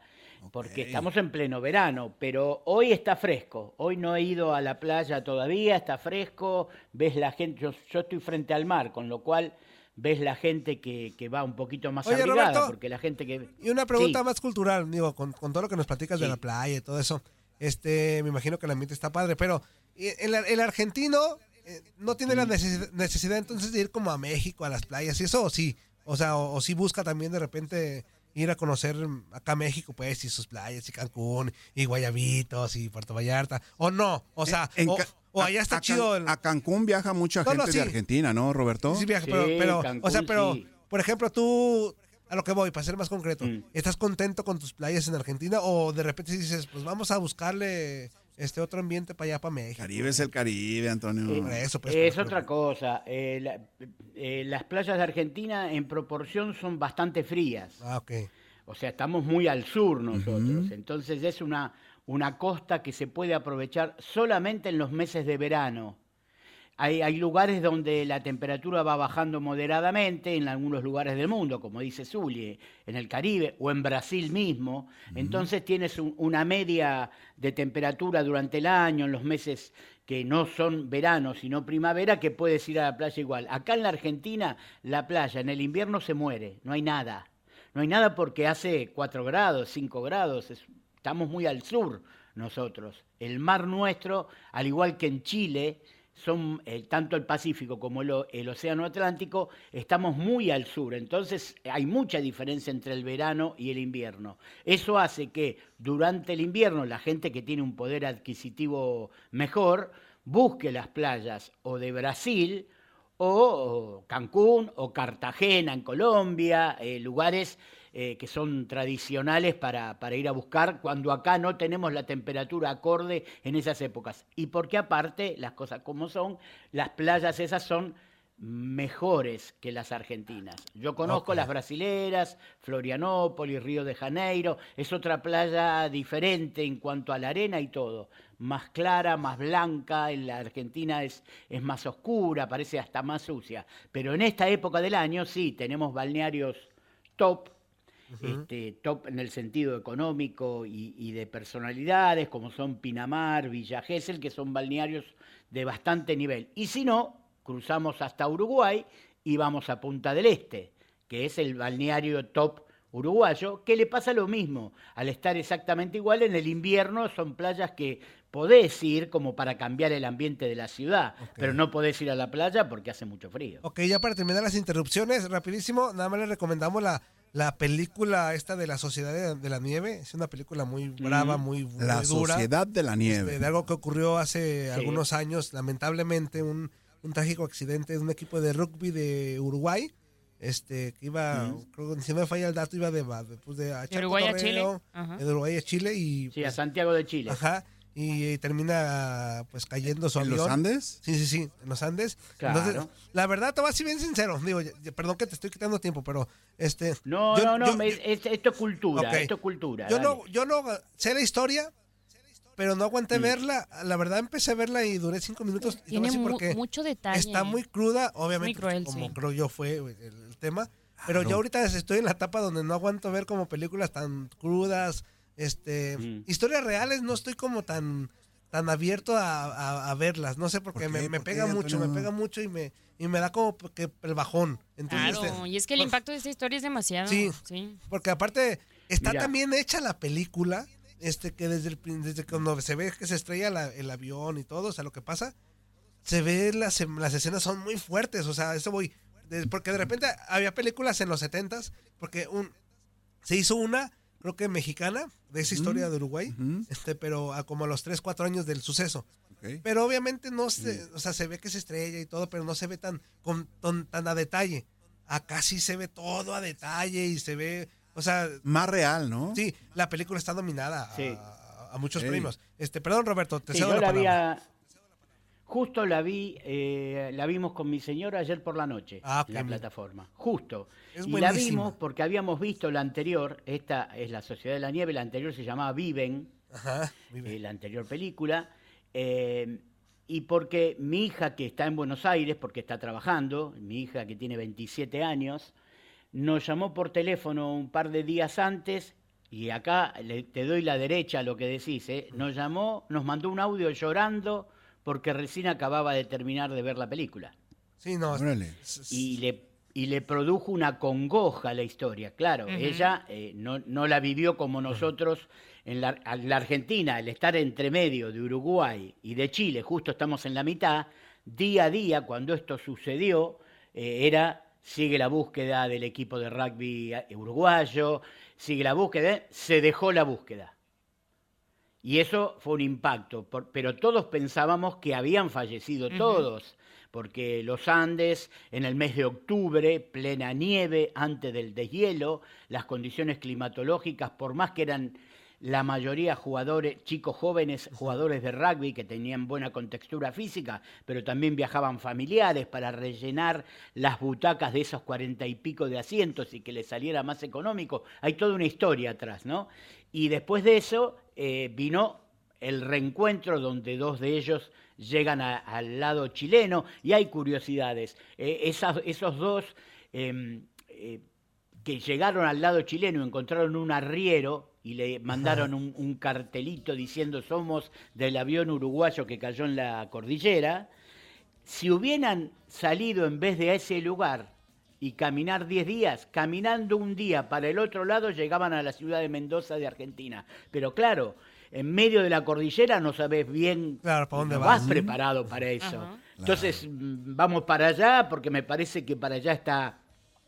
[0.52, 3.76] porque estamos en pleno verano, pero hoy está fresco.
[3.78, 8.00] Hoy no he ido a la playa todavía, está fresco, ves la gente, yo, yo
[8.02, 9.54] estoy frente al mar, con lo cual
[9.96, 13.26] ves la gente que, que va un poquito más Oye, abrigada, Roberto, porque la gente
[13.28, 13.48] que...
[13.62, 14.26] Y una pregunta Sí.
[14.26, 17.00] más cultural, digo, con, con todo lo que nos platicas de la playa y todo
[17.00, 17.22] eso.
[17.60, 19.62] Este, me imagino que el ambiente está padre, pero
[19.96, 21.20] eh, el, el argentino
[21.66, 25.20] eh, no tiene la necesi- necesidad entonces de ir como a México, a las playas
[25.22, 25.78] y eso, o sí.
[26.06, 28.04] O sea, o, o sí busca también de repente
[28.34, 32.90] ir a conocer mm, acá México, pues, y sus playas, y Cancún, y Guayabitos, y
[32.90, 33.62] Puerto Vallarta.
[33.78, 36.16] O no, o sea, En o, allá está a chido.
[36.16, 37.78] el- A Cancún viaja mucha No, no, gente sí.
[37.80, 38.96] de Argentina, ¿no, Roberto?
[38.96, 39.46] Sí, viaja, Sí, pero,
[39.84, 40.68] pero, o sea, pero, sí.
[40.90, 41.96] por ejemplo, tú,
[42.30, 43.64] a lo que voy, para ser más concreto, Mm.
[43.74, 48.10] ¿estás contento con tus playas en Argentina o de repente dices, pues vamos a buscarle
[48.38, 49.82] este otro ambiente para allá, para México?
[49.82, 51.42] Caribe es el Caribe, Antonio.
[51.42, 53.04] Por eso, pues, es por- otra cosa.
[53.06, 53.60] eh, la-
[54.16, 57.80] eh, las playas de Argentina en proporción son bastante frías.
[57.84, 58.12] Ah, ok.
[58.66, 60.72] O sea, estamos muy al sur nosotros.
[60.72, 61.74] Entonces es una,
[62.06, 65.98] una costa que se puede aprovechar solamente en los meses de verano.
[66.76, 71.82] Hay, hay lugares donde la temperatura va bajando moderadamente, en algunos lugares del mundo, como
[71.82, 74.90] dice Zulie, en el Caribe o en Brasil mismo.
[75.14, 79.74] Entonces tienes un- una media de temperatura durante el año, en los meses
[80.06, 83.48] que no son verano, sino primavera, que puedes ir a la playa igual.
[83.50, 87.26] Acá en la Argentina, la playa en el invierno se muere, no hay nada.
[87.76, 92.02] No hay nada porque hace 4 grados, 5 grados, es- estamos muy al sur
[92.36, 93.04] nosotros.
[93.20, 95.80] El mar nuestro, al igual que en Chile,
[96.14, 100.94] son eh, tanto el Pacífico como el, Océano Atlántico, estamos muy al sur.
[100.94, 104.38] Entonces hay mucha diferencia entre el verano y el invierno.
[104.66, 109.92] Eso hace que durante el invierno la gente que tiene un poder adquisitivo mejor
[110.26, 112.68] busque las playas o de Brasil
[113.18, 117.58] o Cancún o Cartagena en Colombia, eh, lugares
[117.94, 122.72] eh, que son tradicionales para, para, ir a buscar cuando acá no tenemos la temperatura
[122.72, 124.26] acorde en esas épocas.
[124.36, 126.40] Y porque aparte, las cosas como son,
[126.72, 127.94] las playas esas son
[128.38, 130.56] mejores que las argentinas.
[130.74, 137.20] Yo conozco las brasileras, Florianópolis, Río de Janeiro, es otra playa diferente en cuanto a
[137.20, 142.48] la arena y todo, más clara, más blanca, en la Argentina es, es más oscura,
[142.48, 146.58] parece hasta más sucia, pero en esta época del año sí, tenemos balnearios
[147.16, 147.50] top,
[148.22, 154.20] este, top en el sentido económico y, y de personalidades, como son Pinamar, Villa Gesell,
[154.20, 155.06] que son balnearios
[155.50, 156.50] de bastante nivel.
[156.56, 158.86] Y si no, cruzamos hasta Uruguay
[159.24, 160.72] y vamos a Punta del Este,
[161.08, 164.74] que es el balneario top uruguayo, que le pasa lo mismo.
[164.96, 168.00] Al estar exactamente igual, en el invierno son playas que
[168.32, 172.16] podés ir como para cambiar el ambiente de la ciudad, pero no podés ir a
[172.16, 173.60] la playa porque hace mucho frío.
[173.64, 177.02] Ok, ya para terminar las interrupciones, rapidísimo, nada más le recomendamos la,
[177.34, 179.96] la película esta de la Sociedad de, de la Nieve.
[179.98, 182.36] Es una película muy brava, muy, muy La dura.
[182.36, 183.32] Sociedad de la Nieve.
[183.34, 184.80] Este, de algo que ocurrió hace Sí.
[184.80, 186.72] algunos años, lamentablemente, un,
[187.02, 189.92] un trágico accidente de un equipo de rugby de Uruguay.
[190.40, 193.04] Este, que iba, creo que si no me falla el dato, iba de,
[193.46, 194.82] pues, de a echar Uruguay a cotorreo, Chile.
[194.92, 195.18] Ajá.
[195.18, 196.32] De Uruguay a Chile y.
[196.32, 197.32] Sí, a pues, Santiago de Chile.
[197.32, 197.66] Ajá.
[197.96, 200.52] Y, termina pues cayendo su ¿En los avión.
[200.52, 201.00] Andes?
[201.04, 202.18] Sí, sí, sí, en los Andes.
[202.38, 202.60] Claro.
[202.60, 204.40] Entonces, la verdad, te voy a ser bien sincero.
[204.40, 204.62] Digo,
[204.96, 206.28] perdón que te estoy quitando tiempo, pero
[206.58, 206.96] este.
[207.04, 209.88] No, yo- no, no, yo- me- es- esto es cultura, esto es cultura.
[209.90, 210.10] Yo dale.
[210.10, 210.64] no, yo no
[210.96, 211.72] sé la historia,
[212.56, 213.68] pero no aguanté verla.
[213.84, 215.78] La verdad, empecé a verla y duré cinco minutos.
[215.86, 216.56] y Tiene decir mu- por qué.
[216.56, 217.20] mucho detalle.
[217.20, 219.14] Está muy cruda, obviamente, Muy cruel, como sí.
[219.14, 220.68] creo yo fue el, el tema.
[221.06, 225.04] Pero yo ahorita estoy en la etapa donde no aguanto ver como películas tan crudas,
[225.38, 226.24] este, Mm.
[226.28, 228.10] historias reales, no estoy como tan
[228.50, 231.48] tan abierto a, a- a verlas, no sé por qué, ¿Por me, me ¿Por pega
[231.48, 234.60] qué, mucho, me pega mucho y me y me da como que el bajón.
[234.78, 237.08] Entonces, Claro, este, y es que el por- impacto de esta historia es demasiado.
[237.08, 237.32] Sí.
[237.46, 237.80] sí.
[237.90, 238.60] porque aparte
[238.90, 239.24] está Mira.
[239.24, 240.68] también hecha la película,
[241.00, 244.44] este que desde el desde cuando se ve que se estrella la- el avión y
[244.44, 245.34] todo, o sea, lo que pasa,
[246.04, 248.94] se ve las em- las escenas son muy fuertes, o sea, eso voy
[249.30, 252.52] de- porque de repente había películas en los 70s, porque un
[253.24, 253.92] se hizo una
[254.24, 256.34] creo que mexicana de esa historia de Uruguay,
[256.70, 259.06] este pero a como a los 3, 4 años del suceso.
[259.62, 262.56] Pero obviamente no se, o sea, se ve que se estrella y todo, pero no
[262.56, 264.66] se ve tan, con, ton- tan a detalle.
[265.06, 269.34] Acá sí se ve todo a detalle y se ve, o sea, Más real, ¿no?
[269.36, 271.18] sí, la película está nominada a, Sí.
[271.74, 272.40] a muchos premios.
[272.58, 274.36] Este, perdón Roberto, te Sí, cedo yo la la palabra.
[274.36, 274.50] vi a-
[275.46, 279.34] Justo la vi, eh, la vimos con mi señora ayer por la noche, Ah, en
[279.34, 280.10] la plataforma.
[280.14, 280.70] Justo.
[280.96, 284.72] Es y la vimos porque habíamos visto la anterior, esta es la Sociedad de la
[284.72, 288.50] Nieve, la anterior se llamaba Viven, Ajá, eh, la anterior película,
[288.94, 289.60] eh,
[290.08, 294.16] y porque mi hija que está en Buenos Aires, porque está trabajando, mi hija que
[294.16, 295.54] tiene 27 años,
[296.14, 298.96] nos llamó por teléfono un par de días antes,
[299.30, 302.08] y acá le- te doy la derecha a lo que decís, ¿eh?
[302.16, 304.48] nos llamó, nos mandó un audio llorando
[304.84, 307.34] porque recién acababa de terminar de ver la película
[307.78, 308.54] Sí, no, Órale.
[308.92, 312.16] y le, y le produjo una congoja a la historia.
[312.16, 315.20] Claro, ella eh, no, no la vivió como nosotros
[315.66, 315.98] en la
[316.36, 320.88] Argentina, el estar entre medio de Uruguay y de Chile, justo estamos en la mitad,
[321.26, 323.40] día a día, cuando esto sucedió,
[323.74, 328.02] eh, era, sigue la búsqueda del equipo de rugby eh, uruguayo,
[328.38, 330.53] sigue la búsqueda, se dejó la búsqueda.
[331.86, 336.56] Y eso fue un impacto, por- pero todos pensábamos que habían fallecido todos,
[336.92, 343.18] porque los Andes en el mes de octubre, plena nieve, antes del deshielo, las condiciones
[343.18, 344.98] climatológicas, por más que eran
[345.42, 351.36] la mayoría jugadores, chicos jóvenes, jugadores de rugby que tenían buena contextura física, pero también
[351.36, 356.54] viajaban familiares para rellenar las butacas de esos cuarenta y pico de asientos y que
[356.54, 357.84] les saliera más económico.
[358.00, 359.50] Hay toda una historia atrás, ¿no?
[359.92, 362.02] Y después de eso eh, vino
[362.40, 367.98] el reencuentro donde dos de ellos llegan al lado chileno y hay curiosidades.
[368.18, 369.46] Eh, esos dos
[369.94, 371.00] em, eh,
[371.64, 377.22] que llegaron al lado chileno encontraron un arriero y le mandaron un, un cartelito diciendo
[377.22, 380.70] somos del avión uruguayo que cayó en la cordillera.
[381.44, 384.33] Si hubieran salido en vez de a ese lugar
[384.84, 389.00] y caminar 10 días, caminando un día para el otro lado llegaban a la ciudad
[389.00, 390.26] de Mendoza de Argentina.
[390.52, 391.16] Pero claro,
[391.52, 394.60] en medio de la cordillera no sabes bien, Claro, ¿para dónde no vas?
[394.60, 395.78] vas preparado para eso.
[395.78, 395.98] Ajá.
[396.20, 399.78] Entonces mm, vamos para allá porque me parece que para allá está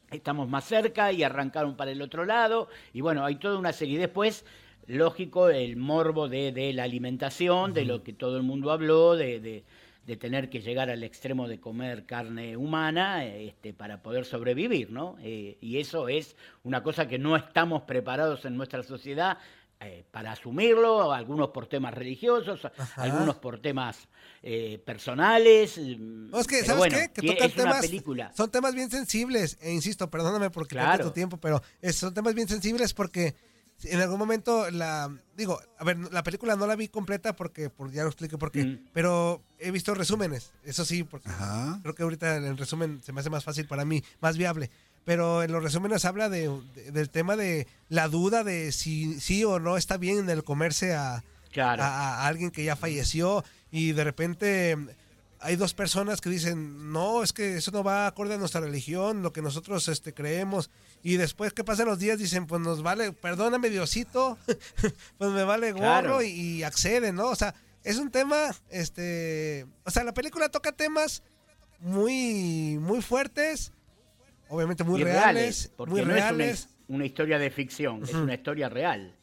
[0.10, 4.00] estamos más cerca y arrancaron para el otro lado y bueno, hay toda una serie.
[4.00, 4.46] Después,
[4.88, 9.42] lógico, el morbo de, de la alimentación, de lo que todo el mundo habló, de,
[9.42, 9.64] de-
[10.06, 15.16] de tener que llegar al extremo de comer carne humana este, para poder sobrevivir, ¿no?
[15.22, 19.38] Eh, y eso es una cosa que no estamos preparados en nuestra sociedad
[19.80, 22.62] eh, para asumirlo, algunos por temas religiosos,
[22.96, 24.08] algunos por temas
[24.42, 25.78] eh, personales.
[25.78, 27.10] No, es que, ¿sabes bueno, qué?
[27.22, 28.32] Que tocan es una temas, película.
[28.36, 31.06] son temas bien sensibles, e insisto, perdóname porque Claro.
[31.06, 33.36] tu tiempo, pero es- son temas bien sensibles porque
[33.84, 37.92] en algún momento la, digo, a ver, la película no la vi completa porque, por,
[37.92, 38.86] ya lo expliqué por qué, Mm.
[38.94, 41.30] pero he visto resúmenes, eso sí, porque
[41.82, 44.70] creo que ahorita en el resumen se me hace más fácil para mí, más viable.
[45.04, 49.44] Pero en los resúmenes habla de, de- del tema de la duda de si sí
[49.44, 51.84] o no está bien en el comerse a, Claro.
[51.84, 54.78] a, a alguien que ya falleció y de repente
[55.40, 59.22] hay dos personas que dicen, no, es que eso no va acorde a nuestra religión,
[59.22, 60.72] lo que nosotros este, creemos.
[61.04, 64.40] Y después que pasan los días dicen, pues nos vale, perdóname Diosito,
[65.20, 66.24] pues me vale gorro Claro.
[66.24, 67.28] y, y acceden, ¿no?
[67.28, 67.54] O sea,
[67.86, 71.24] es un tema, este, o sea, la película toca temas
[71.80, 73.72] muy, muy fuertes,
[74.50, 76.60] obviamente muy reales, porque muy no reales.
[76.60, 79.16] es una, una historia de ficción, es una historia real.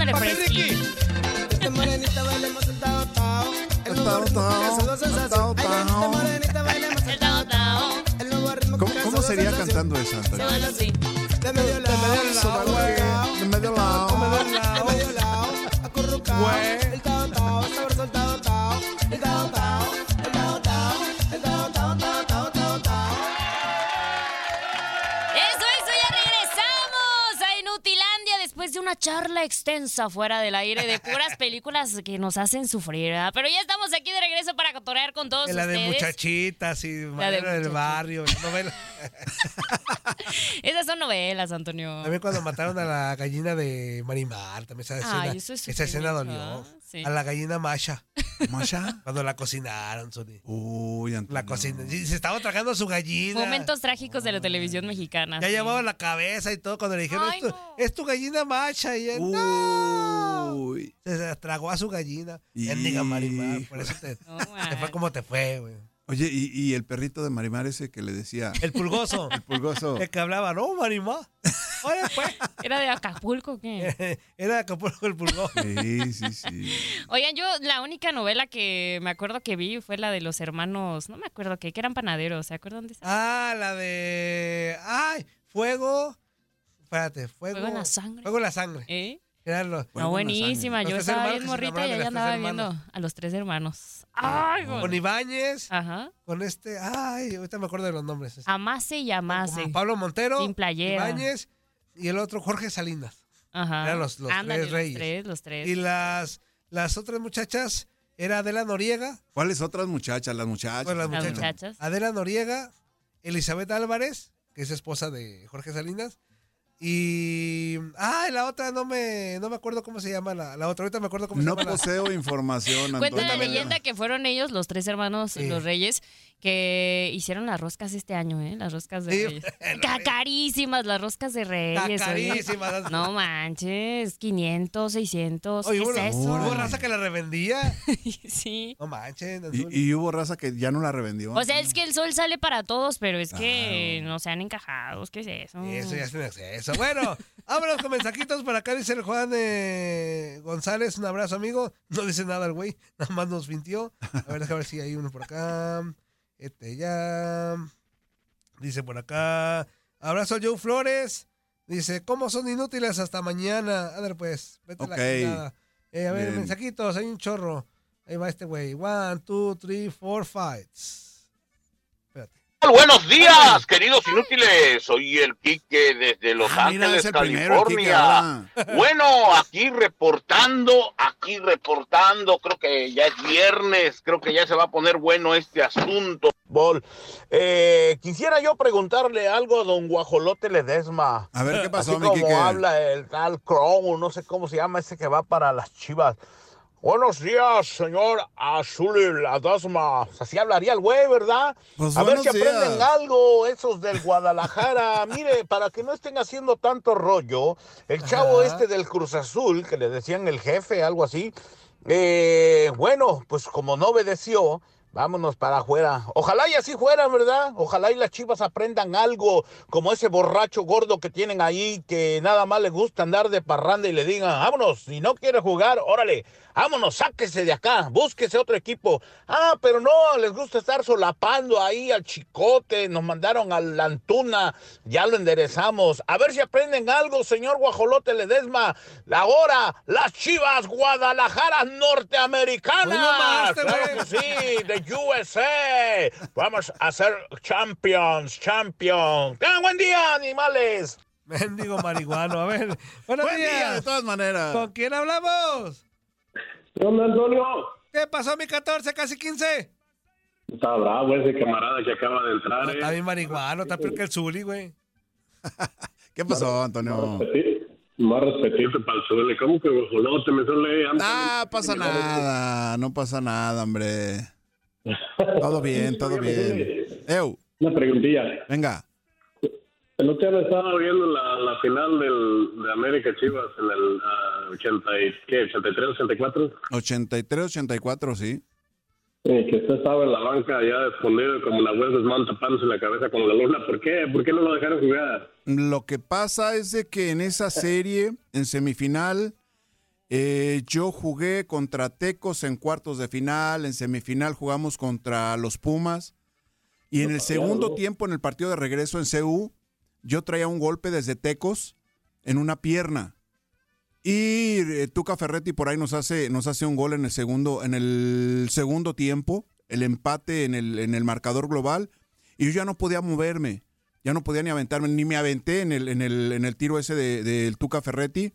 [0.00, 0.32] Ándale.
[3.86, 4.76] El tao tao.
[8.78, 10.46] ¿Cómo, cómo sería cantando esa, Se Antonio?
[10.46, 10.92] baila así.
[11.40, 11.96] De medio lado.
[13.38, 14.08] De medio lado.
[14.76, 15.50] De medio lado.
[29.00, 33.32] Charla extensa fuera del aire de puras películas que nos hacen sufrir, ¿verdad?
[33.32, 35.92] Pero ya estamos aquí de regreso para cotorear con todos En la de ustedes.
[36.02, 37.68] muchachitas y La de Madera del.
[37.68, 38.24] Barrio.
[38.42, 38.72] novela.
[40.62, 42.02] Esas son novelas, Antonio.
[42.02, 45.84] También cuando mataron a la gallina de Marimar, también esa escena, Ay, eso es esa
[45.84, 46.64] escena dolió.
[46.90, 47.04] Sí.
[47.04, 48.04] A la gallina Masha,
[48.48, 49.00] ¿Masha?
[49.04, 50.40] cuando la cocinaron, Sony.
[50.42, 51.34] Uy, Antonio.
[51.34, 51.84] La cocina.
[51.88, 53.38] y Se estaba tragando su gallina.
[53.38, 55.38] Momentos trágicos de la televisión mexicana.
[55.40, 55.52] Ya sí.
[55.52, 57.74] llevaba la cabeza y todo cuando le dijeron, Ay, es, tu, no.
[57.78, 58.96] es tu gallina Masha.
[58.96, 59.20] Y él,
[60.52, 60.96] Uy.
[61.04, 62.40] se, se tragó a su gallina.
[62.54, 64.38] Y- Mendiga Marimar, por eso te, No,
[64.70, 65.74] te fue como te fue, güey.
[66.06, 69.28] Oye, y, y el perrito de Marimar ese que le decía, El pulgoso.
[69.32, 69.96] el pulgoso.
[69.96, 71.20] el que hablaba, no, Marimar.
[71.84, 72.34] Oye, pues.
[72.64, 74.18] ¿Era de Acapulco o qué?
[74.36, 75.52] Era de Acapulco el pulgoso.
[75.62, 76.72] Sí, sí, sí.
[77.08, 81.08] Oigan, yo la única novela que me acuerdo que vi fue la de los hermanos,
[81.08, 83.02] no me acuerdo qué, que eran panaderos, ¿se acuerdan de esa?
[83.04, 84.76] Ah, la de.
[84.82, 85.26] ¡Ay!
[85.46, 86.16] Fuego.
[86.82, 87.60] Espérate, fuego.
[87.60, 88.22] Fuego en la sangre.
[88.22, 88.84] Fuego en la sangre.
[88.88, 89.20] ¿Eh?
[89.50, 89.86] Eran los.
[89.94, 90.82] No, buenísima.
[90.82, 94.06] Yo estaba hermanos bien morrita y las andaba viendo a los tres hermanos.
[94.12, 94.96] Ay, Con güey.
[94.96, 95.70] Ibáñez.
[95.70, 96.12] Ajá.
[96.24, 96.78] Con este.
[96.78, 98.40] Ay, ahorita me acuerdo de los nombres.
[98.46, 99.62] Amase y amase.
[99.62, 100.40] Con Pablo Montero.
[100.40, 101.08] Sin playera.
[101.10, 101.48] Ibáñez.
[101.94, 103.24] Y el otro, Jorge Salinas.
[103.52, 103.84] Ajá.
[103.84, 104.94] Eran los- los Ándale, tres reyes.
[104.94, 105.68] Los tres, los tres.
[105.68, 109.18] Y las, las otras muchachas era Adela Noriega.
[109.32, 110.34] ¿Cuáles otras muchachas?
[110.36, 110.84] Las muchachas.
[110.84, 111.36] Bueno, las Las muchachas.
[111.38, 111.76] muchachas.
[111.80, 112.72] Adela Noriega,
[113.22, 116.18] Elizabeth Álvarez, que es esposa de Jorge Salinas.
[116.82, 117.76] Y.
[117.98, 120.84] Ah, la otra no me, no me acuerdo cómo se llama la, la otra.
[120.84, 121.70] Ahorita me acuerdo cómo No se llama.
[121.70, 125.46] la- poseo información, Cuenta la leyenda que fueron ellos, los tres hermanos, Sí.
[125.46, 126.02] los reyes,
[126.40, 128.56] que hicieron las roscas este año, ¿eh?
[128.56, 129.44] Las roscas de Sí, reyes.
[130.84, 131.80] las roscas de reyes.
[131.84, 131.98] oye.
[131.98, 132.90] Carísimas.
[132.90, 135.66] No manches, 500, 600.
[135.66, 136.18] Oye, ¿Qué hubo, es eso?
[136.18, 137.76] hubo raza que la revendía.
[138.28, 138.76] sí.
[138.80, 139.42] No manches.
[139.52, 141.32] Y, y hubo raza que ya no la revendió.
[141.34, 145.10] O sea, es que el sol sale para todos, pero es que no sean encajados.
[145.10, 145.62] ¿Qué es eso?
[145.64, 146.72] Eso ya es en exceso.
[146.76, 147.16] Bueno,
[147.46, 148.42] vámonos con mensajitos.
[148.42, 150.98] Por acá dice el Juan eh, González.
[150.98, 151.72] Un abrazo, amigo.
[151.88, 152.76] No dice nada el güey.
[152.98, 153.92] Nada más nos fintió.
[154.12, 155.82] A ver, déjame ver si hay uno por acá.
[156.40, 157.54] Este ya.
[158.60, 159.68] Dice por acá.
[159.98, 161.28] Abrazo Joe Flores.
[161.66, 163.88] Dice, ¿cómo son inútiles hasta mañana?
[163.88, 164.96] A ver, pues, vete la.
[165.92, 166.40] Eh, a ver, Bien.
[166.40, 167.66] mensajitos, hay un chorro.
[168.06, 168.74] Ahí va este güey.
[168.74, 171.09] One, two, three, four fights.
[172.68, 174.82] Buenos días, queridos inútiles.
[174.84, 178.50] Soy el Quique desde Los Ah, Ángeles, primero, California.
[178.76, 179.04] Bueno,
[179.34, 182.38] aquí reportando, aquí reportando.
[182.38, 186.30] Creo que ya es viernes, creo que ya se va a poner bueno este asunto.
[186.44, 186.84] Bol.
[187.30, 191.30] Eh, quisiera yo preguntarle algo a don Guajolote Ledesma.
[191.32, 192.34] A ver, ¿qué pasó, Así mi como Quique?
[192.34, 196.16] habla el tal Crow, no sé cómo se llama ese que va para las chivas.
[196.82, 200.08] Buenos días, señor Azul Ledesma.
[200.18, 201.54] Así hablaría el güey, ¿verdad?
[201.76, 205.04] Pues a ver si aprenden algo esos del Guadalajara.
[205.14, 208.46] Mire, para que no estén haciendo tanto rollo, el chavo Ajá.
[208.46, 211.34] este del Cruz Azul, que le decían el jefe, algo así,
[211.86, 214.62] eh, bueno, pues como no obedeció,
[214.92, 216.06] vámonos para afuera.
[216.14, 217.52] Ojalá y así fuera, ¿verdad?
[217.56, 222.46] Ojalá y las chivas aprendan algo, como ese borracho gordo que tienen ahí, que nada
[222.46, 226.24] más le gusta andar de parranda y le digan, vámonos, si no quiere jugar, órale,
[226.54, 229.02] vámonos, sáquese de acá, búsquese otro equipo.
[229.28, 234.54] Ah, pero no, les gusta estar solapando ahí al chicote, nos mandaron a la Antuna,
[234.84, 236.02] ya lo enderezamos.
[236.06, 238.76] A ver si aprenden algo, señor Guajolote Ledesma.
[239.12, 243.52] Ahora, las chivas Guadalajara norteamericanas.
[243.52, 243.98] Claro güey.
[243.98, 246.28] que sí, de USA.
[246.34, 249.38] Vamos a ser champions, champions.
[249.38, 250.98] Tengan buen día, animales.
[251.24, 252.40] Mendigo marihuano.
[252.40, 252.76] A ver,
[253.06, 253.74] buenos Buen día, días.
[253.76, 254.52] de todas maneras.
[254.52, 255.84] ¿Con quién hablamos?
[256.74, 257.42] ¿Qué onda, Antonio?
[257.92, 259.70] ¿Qué pasó, mi 14, casi 15?
[260.52, 262.74] Está bravo ese camarada que acaba de entrar, No, eh.
[262.74, 264.72] está bien marihuano, está peor que el Zuli, güey.
[266.14, 267.18] ¿Qué pasó, Antonio?
[267.98, 269.36] Más respetito para el suele.
[269.36, 270.86] ¿Cómo que guajolote me suele?
[271.00, 274.16] Ah, pasa nada, no pasa nada, hombre.
[275.40, 276.86] Todo bien, todo bien.
[277.06, 278.22] Eu, Una preguntilla.
[278.48, 278.82] venga.
[280.04, 284.48] ¿No te han estado viendo la, la final del, de América Chivas en el ah,
[284.52, 285.42] 80 y, ¿qué?
[285.42, 286.52] 83, 84?
[286.70, 288.42] 83-84, sí.
[289.24, 292.80] Eh, que usted estaba en la banca ya escondido como la web desmán tapándose la
[292.80, 293.58] cabeza con la luna.
[293.66, 294.06] ¿Por qué?
[294.10, 295.30] ¿Por qué no lo dejaron jugar?
[295.44, 299.34] Lo que pasa es de que en esa serie, en semifinal,
[300.08, 306.14] eh, yo jugué contra Tecos en cuartos de final, en semifinal jugamos contra los Pumas,
[306.88, 309.52] y en el segundo tiempo, en el partido de regreso en CU,
[310.02, 311.76] yo traía un golpe desde Tecos
[312.22, 313.16] en una pierna.
[314.02, 317.62] Y eh, Tuca Ferretti por ahí nos hace, nos hace un gol en el segundo,
[317.62, 321.90] en el segundo tiempo, el empate en el, en el marcador global,
[322.38, 323.62] y yo ya no podía moverme,
[324.02, 326.78] ya no podía ni aventarme, ni me aventé en el, en el, en el tiro
[326.78, 328.32] ese de- Tuca Ferretti,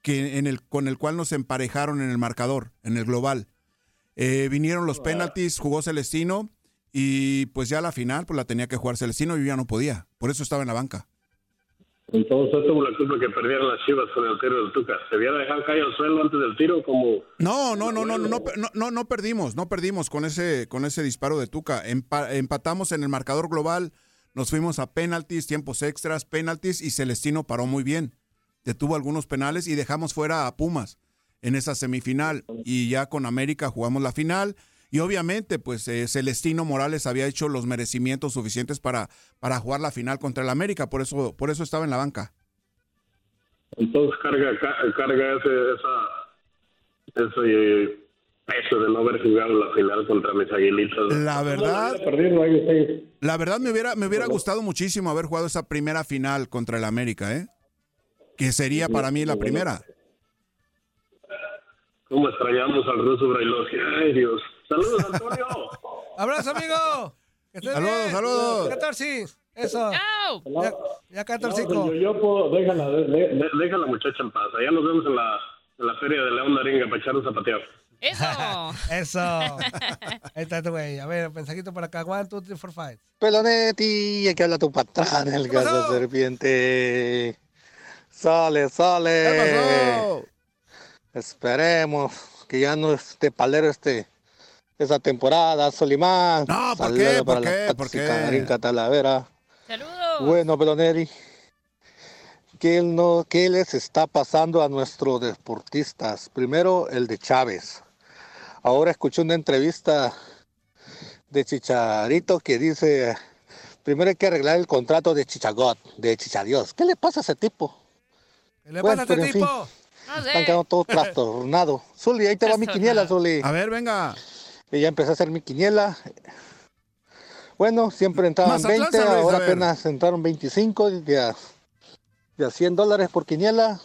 [0.00, 3.48] que en el, con el cual nos emparejaron en el marcador, en el global.
[4.16, 6.50] Eh, vinieron los penaltis, jugó Celestino,
[6.96, 9.66] y pues ya la final, pues la tenía que jugar Celestino y yo ya no
[9.66, 10.06] podía.
[10.16, 11.08] Por eso estaba en la banca.
[12.12, 14.92] Entonces tuvo la culpa que perdieron las Chivas con el tiro del Tuca.
[15.10, 18.28] ¿Se había dejado caer al suelo antes del tiro como No, no, no, no, no,
[18.28, 21.82] no, no, no perdimos, no perdimos con ese con ese disparo de Tuca.
[21.84, 23.92] Empatamos en el marcador global,
[24.32, 28.14] nos fuimos a penaltis, tiempos extras, penaltis y Celestino paró muy bien.
[28.62, 31.00] Detuvo algunos penales y dejamos fuera a Pumas
[31.42, 34.54] en esa semifinal y ya con América jugamos la final
[34.94, 39.08] y obviamente, pues eh, Celestino Morales había hecho los merecimientos suficientes para,
[39.40, 42.32] para jugar la final contra el América, por eso, por eso estaba en la banca.
[43.76, 47.98] Entonces carga, ca- carga ese, esa, ese
[48.44, 50.96] peso de no haber jugado la final contra mis aguilitas.
[51.10, 51.96] La verdad.
[53.20, 56.84] La verdad me hubiera, me hubiera gustado muchísimo haber jugado esa primera final contra el
[56.84, 57.48] América, ¿eh?
[58.38, 59.80] Que sería para mí la primera.
[62.08, 63.76] ¿Cómo extrañamos al ruso Brailovsky?
[64.00, 64.40] Ay, Dios.
[64.68, 65.46] Saludos, Antonio.
[66.18, 67.14] ¡Abrazo, amigo!
[67.54, 68.10] Saludos, bien.
[68.10, 68.68] saludos.
[68.68, 69.90] 14, eso.
[69.92, 70.72] Ya,
[71.10, 71.62] ya 14.
[71.62, 74.42] No, pues yo, yo puedo, déjala, de- de- de- deja a la muchacha en paz.
[74.58, 75.38] Allá nos vemos en la,
[75.78, 77.58] en la feria de León Naringa para echar un zapateo.
[78.00, 78.24] Eso.
[78.90, 79.20] Eso.
[80.34, 80.98] Ahí está tu güey.
[80.98, 82.02] A ver, mensajito por acá.
[82.04, 82.98] One, two, three, four, five.
[83.18, 85.72] Pelonetti, aquí habla tu patrón, el ¿Qué pasó?
[85.82, 87.38] gato serpiente.
[88.10, 90.24] Sale, sale.
[91.12, 94.06] Esperemos que ya no esté palero este
[94.78, 96.44] esa temporada, Solimán.
[96.48, 97.24] No, ¿por Saludo qué?
[97.24, 97.74] para ¿Por qué?
[97.76, 98.58] ¿Por qué?
[98.58, 99.28] Talavera.
[99.66, 100.20] Saludos.
[100.20, 101.08] Bueno, Pelonetti,
[102.58, 106.28] ¿qué, no, ¿qué les está pasando a nuestros deportistas?
[106.28, 107.82] Primero, el de Chávez.
[108.62, 110.12] Ahora escuché una entrevista
[111.30, 113.16] de Chicharito que dice,
[113.82, 116.74] primero hay que arreglar el contrato de Chichagot, de Chichadios.
[116.74, 117.76] ¿Qué le pasa a ese tipo?
[118.62, 119.42] ¿Qué le Bueno, pasa a este en fin.
[119.42, 119.68] tipo?
[120.06, 121.82] No Están quedando todo trastornado.
[121.98, 123.40] Zuli, ahí te va mi quiniela, Zuli.
[123.42, 124.14] A ver, venga.
[124.70, 125.96] Y ya empecé a hacer mi quiniela.
[127.56, 131.34] Bueno, siempre entraban Mazatlán, 20, San Luis, a ahora apenas entraron 25 y ya
[132.36, 133.80] de a 100 dólares por quiniela.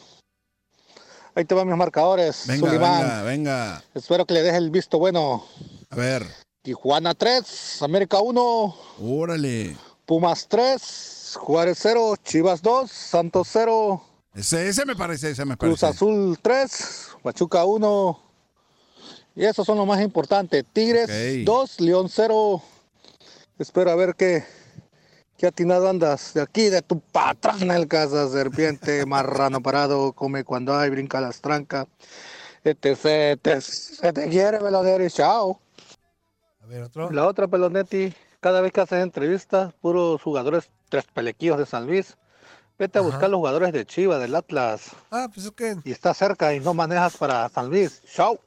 [1.35, 2.45] Ahí te van mis marcadores.
[2.47, 3.01] Venga, Sullivan.
[3.01, 3.83] venga, venga.
[3.93, 5.45] Espero que le deje el visto bueno.
[5.89, 6.25] A ver.
[6.63, 8.75] Tijuana 3, América 1.
[9.01, 9.77] Órale.
[10.05, 14.03] Pumas 3, Juárez 0, Chivas 2, Santos 0,
[14.33, 15.97] Ese, ese me parece, ese me Cruz parece.
[15.97, 18.28] Azul 3, Pachuca 1.
[19.39, 20.65] Y esos son los más importantes.
[20.73, 21.45] Tigres Ok.
[21.45, 22.61] 2, León 0.
[23.57, 24.43] Espero a ver qué,
[25.37, 26.33] qué atinado andas.
[26.33, 31.39] De aquí, de tu patrona el casa, serpiente, marrano parado, come cuando hay, brinca las
[31.39, 31.87] trancas.
[32.65, 33.61] Etc.
[33.61, 35.57] Se te quiere, Peloneri, chao.
[36.61, 37.09] A ver, otro.
[37.09, 42.17] La otra, Pelonetti, cada vez que haces entrevistas, puros jugadores tres pelequillos de San Luis.
[42.77, 43.09] Vete a Ajá.
[43.09, 44.91] buscar los jugadores de Chivas, del Atlas.
[45.11, 48.01] Ah, pues es que Y está cerca y no manejas para San Luis.
[48.13, 48.37] Chao.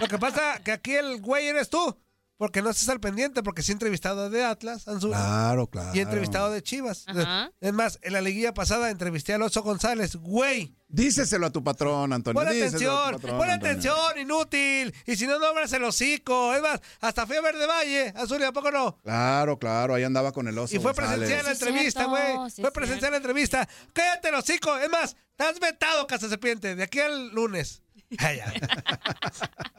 [0.00, 1.96] Lo que pasa que aquí el güey eres tú.
[2.36, 5.90] Porque no estás al pendiente, porque sí he entrevistado de Atlas, Anzul, Claro, claro.
[5.92, 7.04] y he entrevistado de Chivas.
[7.06, 7.52] Ajá.
[7.60, 10.16] Es más, en la liguilla pasada entrevisté al Oso González.
[10.16, 12.40] Güey, Díceselo a tu patrón, Antonio.
[12.40, 13.54] pon atención, patrón, pon Antonio.
[13.72, 14.94] atención, inútil.
[15.06, 16.54] Y si no, no abras el hocico.
[16.54, 18.96] Es más, hasta fui a Verde Valle, Azul, ¿y a poco no?
[19.02, 20.74] Claro, claro, ahí andaba con el oso.
[20.74, 21.28] Y fue González.
[21.28, 22.50] presencial la Sí, entrevista, güey.
[22.50, 23.68] sí, fue presencial la entrevista.
[23.92, 24.78] Cállate el hocico.
[24.78, 27.82] Es más, estás vetado, Casa Serpiente, de aquí al lunes.
[28.18, 28.52] Ya.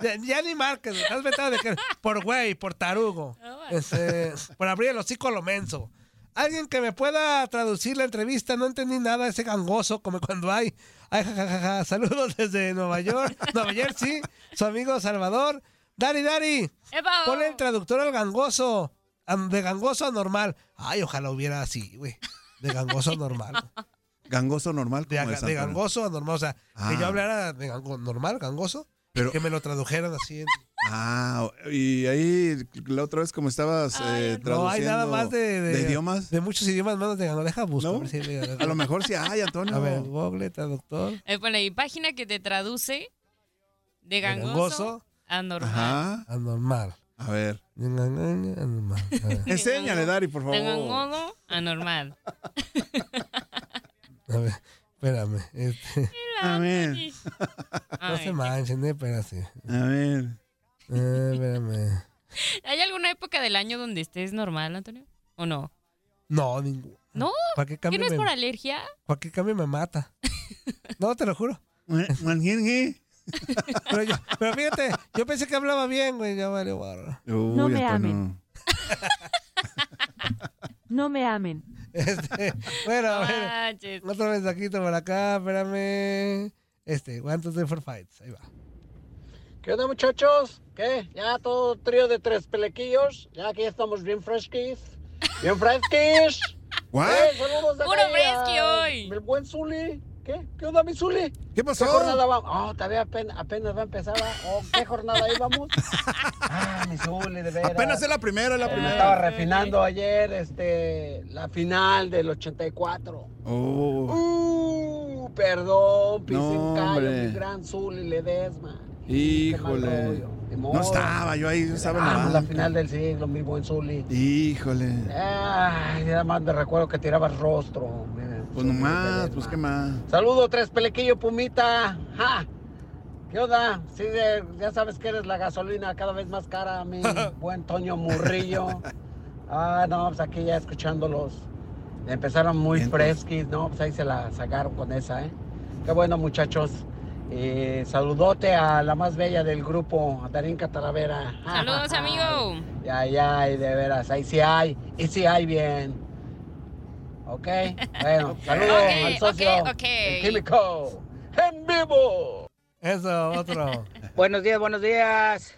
[0.01, 3.37] ya, ya ni marques, estás vetado de que, por güey, por tarugo.
[3.69, 5.91] Este, por abrir el hocico a lo menso.
[6.33, 10.73] Alguien que me pueda traducir la entrevista, no entendí nada, ese gangoso, como cuando hay.
[11.09, 11.85] Ay, ja, ja, ja, ja.
[11.85, 14.21] Saludos desde Nueva York, Nueva Jersey,
[14.53, 15.61] su amigo Salvador.
[15.97, 17.11] Dari, Dari, ¡Epa!
[17.25, 18.93] ponle el traductor al gangoso,
[19.49, 20.55] de gangoso a normal.
[20.77, 22.17] Ay, ojalá hubiera así, güey,
[22.61, 23.53] de gangoso a normal.
[24.31, 25.05] Gangoso normal.
[25.07, 25.67] De, ¿cómo aga- es, de Antonio?
[25.67, 26.97] gangoso a normal, o sea, que Ah.
[26.99, 30.39] yo hablara de gango- normal, gangoso, Pero- que me lo tradujeran así.
[30.41, 30.45] en-
[30.89, 32.57] Ah, y ahí
[32.87, 36.31] la otra vez como estabas eh, traduciendo No hay nada más de, de, idiomas.
[36.31, 37.45] De muchos idiomas menos de gangoso.
[37.45, 37.91] Deja buscar.
[37.91, 37.97] ¿No?
[37.97, 39.75] a ver si le- A lo mejor sí hay, Antonio.
[39.75, 41.13] A ver, Google, traductor.
[41.25, 43.09] Eh, bueno, y página que te traduce
[44.01, 45.05] de gangoso, gangoso.
[45.27, 45.69] a normal.
[45.69, 46.13] Ajá.
[47.17, 47.61] A ver.
[47.77, 49.03] Anormal.
[49.23, 49.41] A ver.
[49.45, 50.63] Enséñale, Dari, por De favor.
[50.63, 52.17] gangoso a normal.
[54.33, 54.53] A ver,
[54.95, 55.39] espérame.
[55.53, 56.11] Este,
[56.41, 56.95] A ver.
[58.01, 59.47] no se manchen, eh, espérate.
[59.67, 60.37] A ver.
[60.89, 62.03] Eh, espérame.
[62.63, 65.05] ¿Hay alguna época del año donde estés normal, Antonio?
[65.35, 65.71] ¿O no?
[66.29, 66.97] No, ningún.
[67.13, 67.31] ¿No?
[67.55, 68.79] Cualquier ¿Que cambio, no es me, por alergia?
[69.05, 70.13] cualquier cambio me mata.
[70.99, 71.59] No, te lo juro.
[73.89, 76.35] Pero, yo, pero fíjate, yo pensé que hablaba bien, güey.
[76.35, 77.21] Ya vale, barra.
[77.27, 78.39] Uy, No me amen.
[80.89, 81.63] No me amen.
[82.11, 82.53] Este,
[82.85, 83.41] bueno, a ver.
[83.47, 84.01] Manches.
[84.05, 86.51] Otro mensajito por acá, espérame.
[86.85, 88.21] Este, one, two, three, four, fights.
[88.21, 88.39] Ahí va.
[89.61, 90.61] ¿Qué onda, muchachos?
[90.75, 91.09] ¿Qué?
[91.13, 93.29] ¿Ya todo trío de tres pelequillos?
[93.33, 94.79] ¿Ya aquí estamos bien fresquis?
[95.41, 96.39] ¿Bien fresquis?
[96.93, 99.09] Eh, saludos de Puro a- fresqui hoy.
[99.11, 100.01] El buen Zuli.
[100.23, 100.47] ¿Qué?
[100.57, 101.31] ¿Qué onda, mi Zuli?
[101.55, 101.85] ¿Qué pasó?
[101.85, 102.37] ¿Qué jornada va?
[102.39, 104.13] Oh, todavía apenas, apenas va a empezar.
[104.47, 105.67] Oh, ¿Qué jornada íbamos?
[106.41, 107.71] Ah, mi Zuli, de veras.
[107.71, 108.91] Apenas es la primera, es la Me primera.
[108.93, 113.27] estaba refinando ayer este, la final del 84.
[113.45, 114.27] Oh,
[115.23, 118.79] Uh, perdón, pisé No, mi gran Zuli Ledesma.
[119.07, 120.23] Híjole.
[120.57, 124.05] No estaba, yo ahí estaba en la Ah, la final del siglo, mi buen Zuli.
[124.09, 124.93] Híjole.
[125.15, 128.05] Ay, nada más me recuerdo que tirabas rostro.
[128.53, 129.91] Pues nomás, pues qué más.
[130.09, 131.97] Saludo, tres pelequillo, Pumita.
[132.17, 132.45] ¡Ja!
[133.31, 133.81] ¿Qué onda?
[133.93, 137.01] Sí, de- ya sabes que eres la gasolina cada vez más cara, mi
[137.39, 138.67] buen Toño Murrillo.
[139.49, 141.33] Ah, no, pues aquí ya escuchándolos.
[142.07, 143.69] Empezaron muy fresquis, ¿no?
[143.69, 145.31] Pues ahí se la sacaron con esa, ¿eh?
[145.85, 146.71] Qué bueno, muchachos.
[147.33, 151.33] Eh, saludote a la más bella del grupo, a Darinka Talavera.
[151.45, 152.61] Saludos, amigo.
[152.83, 155.93] Ya, ya, y de veras, ahí sí hay, y sí hay bien.
[157.33, 157.47] Ok,
[158.01, 159.83] bueno, saludos Ok, al socio, ok, ok.
[159.83, 161.01] el químico,
[161.37, 162.47] en vivo.
[162.81, 163.85] Eso, otro.
[164.17, 165.55] Buenos días, buenos días.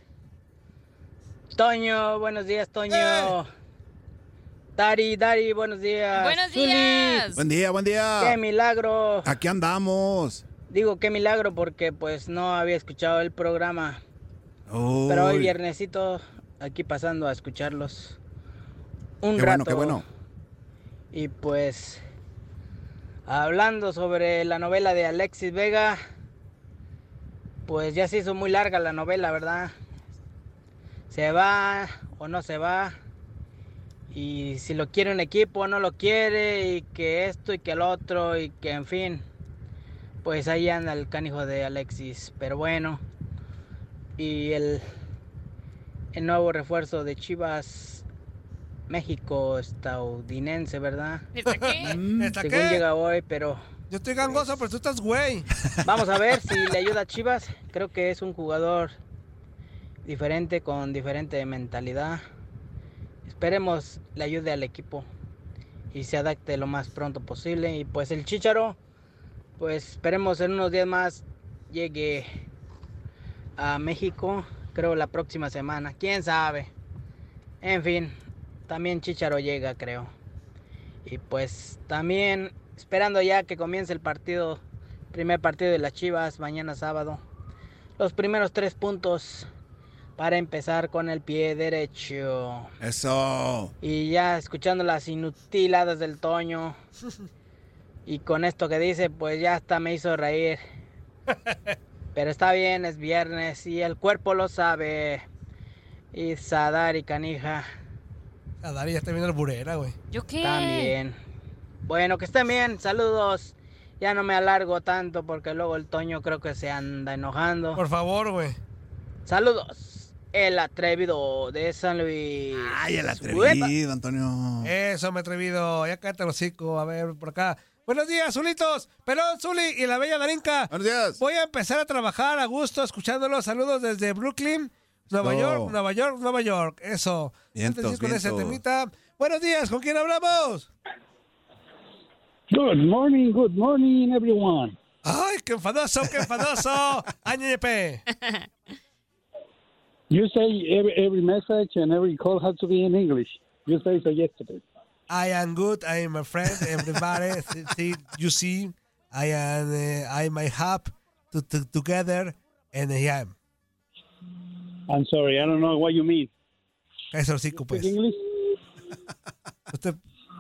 [1.58, 3.48] Toño, buenos días, Toño.
[4.76, 6.24] Dari, Dari, buenos días.
[6.24, 7.34] Buenos Zuli, días.
[7.36, 8.36] Buen día, buen Qué día.
[8.38, 9.24] milagro.
[9.26, 10.46] Aquí andamos.
[10.70, 14.02] Digo qué milagro porque pues no había escuchado el programa.
[14.72, 16.22] Uy, Pero hoy viernesito
[16.60, 18.20] aquí pasando a escucharlos.
[19.22, 19.64] Un Qué rato.
[19.64, 20.04] bueno, qué bueno.
[21.16, 22.02] Y pues
[23.28, 26.00] hablando sobre la novela de Alexis Vega,
[27.68, 29.70] pues ya se hizo muy larga la novela, ¿verdad?
[31.10, 31.88] Se va
[32.18, 32.94] o no se va.
[34.16, 36.74] Y si lo quiere un equipo o no lo quiere.
[36.74, 38.36] Y que esto y que el otro.
[38.36, 39.22] Y que en fin.
[40.24, 42.34] Pues ahí anda el canijo de Alexis.
[42.40, 43.00] Pero bueno.
[44.18, 44.82] Y el,
[46.14, 48.04] el nuevo refuerzo de Chivas
[48.94, 51.22] México estadounidense, ¿verdad?
[51.98, 52.70] Mm, ¿Está según qué?
[52.70, 53.58] llega hoy, pero
[53.90, 55.44] Yo estoy gangoso, pero tú estás güey.
[55.88, 57.50] vamos a ver si le ayuda a Chivas.
[57.72, 58.92] Creo que es un jugador
[60.06, 62.22] diferente, con diferente mentalidad.
[63.28, 65.04] Esperemos le ayude al equipo
[65.92, 67.76] y se adapte lo más pronto posible.
[67.76, 68.78] Y pues el Chicharo,
[69.58, 71.24] pues esperemos en unos días más
[71.72, 72.28] llegue
[73.58, 75.94] a México, creo la próxima semana.
[75.94, 76.68] ¿Quién sabe?
[77.60, 78.12] En fin,
[78.68, 80.08] también Chicharo llega, creo.
[81.06, 84.60] Y pues también esperando ya que comience el partido,
[85.12, 87.20] primer partido de las Chivas, mañana sábado.
[88.00, 89.48] Los primeros tres puntos
[90.16, 92.68] para empezar con el pie derecho.
[92.82, 93.72] Eso.
[93.82, 96.76] Y ya escuchando las inutiladas del Toño.
[98.06, 100.60] Y con esto que dice, pues ya hasta me hizo reír.
[102.14, 105.22] Pero está bien, es viernes y el cuerpo lo sabe.
[106.12, 107.64] Y Sadar y Canija
[108.64, 109.94] Adari ya está viendo el burera, güey.
[110.12, 110.42] ¿Yo qué?
[110.42, 111.16] también.
[111.82, 113.56] Bueno, que estén bien, saludos.
[114.00, 117.76] Ya no me alargo tanto porque luego el Toño creo que se anda enojando.
[117.76, 118.56] Por favor, güey.
[119.26, 120.14] Saludos.
[120.32, 122.56] El atrevido de San Luis.
[122.78, 123.12] Ay, el Uepa.
[123.12, 124.64] atrevido, Antonio.
[124.66, 125.86] Eso, me atrevido.
[125.86, 126.80] Ya cállate el hocico.
[126.80, 127.58] A ver, por acá.
[127.86, 128.90] Buenos días, Zulitos.
[129.04, 130.68] Pelón, Zuli y la bella Darinka.
[130.68, 131.20] Buenos días.
[131.20, 133.46] Voy a empezar a trabajar a gusto escuchándolos.
[133.46, 134.72] Saludos desde Brooklyn,
[135.10, 135.36] Nueva.
[135.36, 136.82] York, Nueva York, Nueva York.
[136.84, 137.34] Eso.
[137.54, 138.92] Vientos, Antes de ir con ese temita.
[139.20, 140.72] Buenos días, ¿con quién hablamos?
[142.52, 144.78] Good morning, good morning, everyone.
[145.04, 147.04] Ay, qué enfadoso, qué enfadoso.
[147.26, 148.02] Añepe.
[150.10, 153.30] You say every, every message and every call has to be in English.
[153.66, 154.62] You say so yesterday.
[155.10, 155.84] I am good.
[155.84, 156.52] I am a friend.
[156.68, 157.42] Everybody,
[157.76, 158.72] see, you see,
[159.12, 159.72] I am.
[159.72, 160.92] Uh, I am happy
[161.32, 162.34] to, to, together,
[162.72, 163.36] and I am.
[164.90, 166.30] I'm sorry, I don't know what you mean.
[167.14, 167.84] Eso sí, pues.
[167.84, 168.16] English?
[169.74, 169.96] Usted-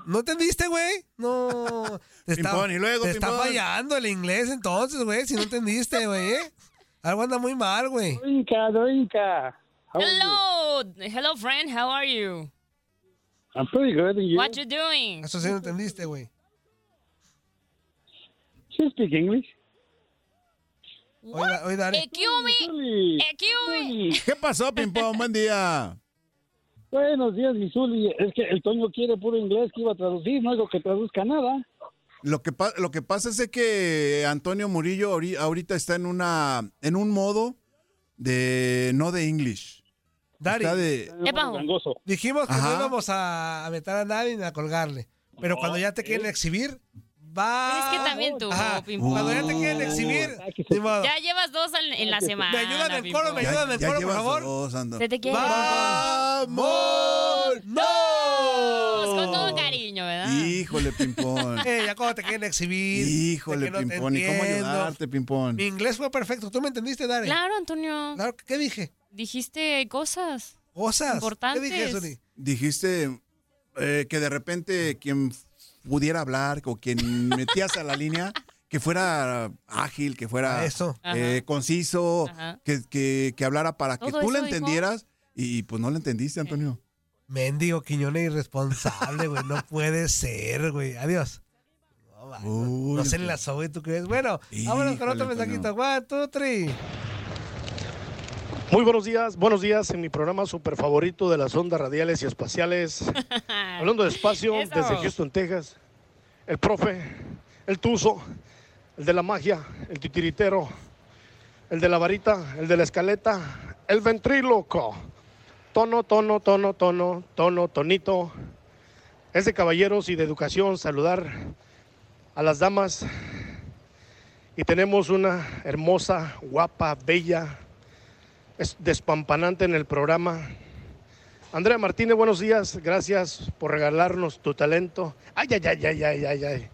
[0.05, 1.05] ¿No entendiste, güey?
[1.17, 1.99] No.
[2.25, 5.25] Te está, Pimpón, y luego, te está fallando el inglés entonces, güey.
[5.25, 6.33] Si no entendiste, güey.
[6.33, 6.51] ¿eh?
[7.03, 8.17] Algo anda muy mal, güey.
[8.17, 9.55] Drinka, drinka.
[9.93, 10.11] How are you?
[10.11, 12.49] Hello, hello friend, how are you?
[13.55, 14.37] I'm pretty good, and you?
[14.37, 15.23] What you doing?
[15.23, 16.29] Eso sí no entendiste, güey.
[18.69, 19.45] She speak English.
[21.25, 21.97] Oye, Dari.
[24.25, 25.17] ¿Qué pasó, Pimpón?
[25.17, 25.97] Buen día.
[26.91, 28.13] Buenos días, mi Zuli.
[28.19, 31.23] Es que el Toño quiere puro inglés que iba a traducir, no digo que traduzca
[31.25, 31.65] nada.
[32.21, 36.69] Lo que, pa- lo que pasa es que Antonio Murillo ahori- ahorita está en una
[36.81, 37.55] en un modo
[38.17, 39.83] de no de English.
[40.39, 41.11] Dari, Está de
[42.05, 45.07] dijimos que no íbamos a, a meter a nadie ni a colgarle.
[45.41, 46.79] Pero cuando ya te quieren exhibir,
[47.37, 47.79] va.
[47.79, 48.83] Es que también tú, Ajá.
[48.83, 49.11] Pimpón.
[49.11, 50.29] Cuando ya te quieren exhibir.
[51.03, 52.51] Ya llevas dos en, en la semana.
[52.51, 53.21] ¿Me ayudan en Pimpón.
[53.21, 53.33] coro?
[53.33, 54.43] ¿Me ayudan en ya coro, por llevas favor?
[54.43, 54.97] dos, Ando.
[54.97, 55.37] Se te quiere.
[55.37, 56.47] ¡Vamos!
[57.61, 57.83] Pimpón.
[59.15, 60.31] Con todo cariño, ¿verdad?
[60.43, 61.59] Híjole, Pimpón.
[61.65, 63.07] Eh, ya cuando te quieren exhibir.
[63.07, 64.17] Híjole, que no te Pimpón.
[64.17, 64.67] ¿Y cómo entiendo.
[64.69, 65.55] ayudarte, Pimpón?
[65.55, 66.51] Mi inglés fue perfecto.
[66.51, 67.25] ¿Tú me entendiste, Dari?
[67.27, 68.13] Claro, Antonio.
[68.15, 68.91] Claro, ¿Qué dije?
[69.11, 70.57] Dijiste cosas.
[70.73, 71.15] Cosas.
[71.15, 71.61] Importantes.
[71.61, 72.19] ¿Qué dije, Zuli?
[72.35, 73.19] Dijiste
[73.77, 75.31] eh, que de repente quien
[75.83, 78.31] pudiera hablar o quien metías a la línea,
[78.69, 80.97] que fuera ágil, que fuera Eso.
[81.03, 82.27] eh, conciso,
[82.63, 85.05] que, que- que hablara para que ¿Todo tú le entendieras
[85.35, 86.79] y pues no le entendiste, Antonio.
[87.27, 89.43] Mendigo Quiñones irresponsable, güey.
[89.45, 90.97] No puede ser, güey.
[90.97, 91.41] Adiós.
[92.41, 94.05] No, Uy, no se enlazó, güey, ¿tú crees?
[94.05, 95.73] Bueno, vámonos con otro mensajito.
[95.73, 96.73] One, two, three.
[98.71, 102.25] Muy buenos días, buenos días en mi programa super favorito de las ondas radiales y
[102.25, 103.05] espaciales.
[103.79, 104.73] Hablando de espacio, Eso.
[104.73, 105.77] desde Houston, Texas.
[106.47, 106.99] El profe,
[107.67, 108.21] el tuzo,
[108.97, 110.67] el de la magia, el titiritero,
[111.69, 114.95] el de la varita, el de la escaleta, el ventríloco.
[115.71, 118.31] Tono, tono, tono, tono, tono, tonito.
[119.33, 121.31] Es de caballeros y de educación saludar
[122.35, 123.05] a las damas.
[124.55, 127.59] Y tenemos una hermosa, guapa, bella,
[128.57, 130.47] es despampanante en el programa.
[131.51, 132.77] Andrea Martínez, buenos días.
[132.83, 135.15] Gracias por regalarnos tu talento.
[135.35, 136.67] Ay, ay, ay, ay, ay, ay, ay.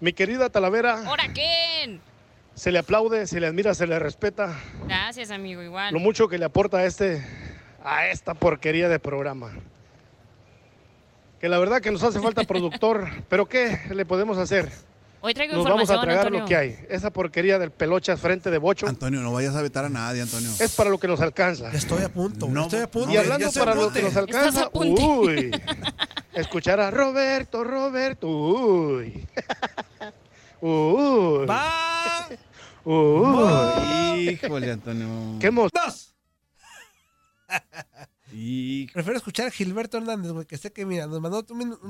[0.00, 2.00] Mi querida Talavera, ¿Ahora quién?
[2.54, 4.56] se le aplaude, se le admira, se le respeta
[4.86, 5.92] Gracias, amigo, igual.
[5.92, 7.24] lo mucho que le aporta a este
[7.84, 9.52] a esta porquería de programa.
[11.40, 14.68] Que la verdad que nos hace falta productor, pero ¿qué le podemos hacer?
[15.20, 16.40] Hoy traigo Nos vamos a tragar Antonio.
[16.40, 16.78] lo que hay.
[16.88, 20.48] Esa porquería del pelochas frente de bocho Antonio, no vayas a vetar a nadie, Antonio.
[20.60, 21.72] es para lo que nos alcanza.
[21.72, 23.10] Estoy a punto, No, estoy a punto.
[23.10, 25.02] Y hablando para lo que nos Estás alcanza, a punto.
[25.02, 25.50] uy,
[26.34, 29.26] escuchar a Roberto, Roberto, uy,
[30.60, 32.28] uy, Va.
[32.84, 35.38] uy, Híjole, Antonio.
[35.40, 36.14] qué Dos.
[38.40, 41.44] Y Prefiero escuchar a Gilberto Hernández, güey, que sé que, mira, nos mandó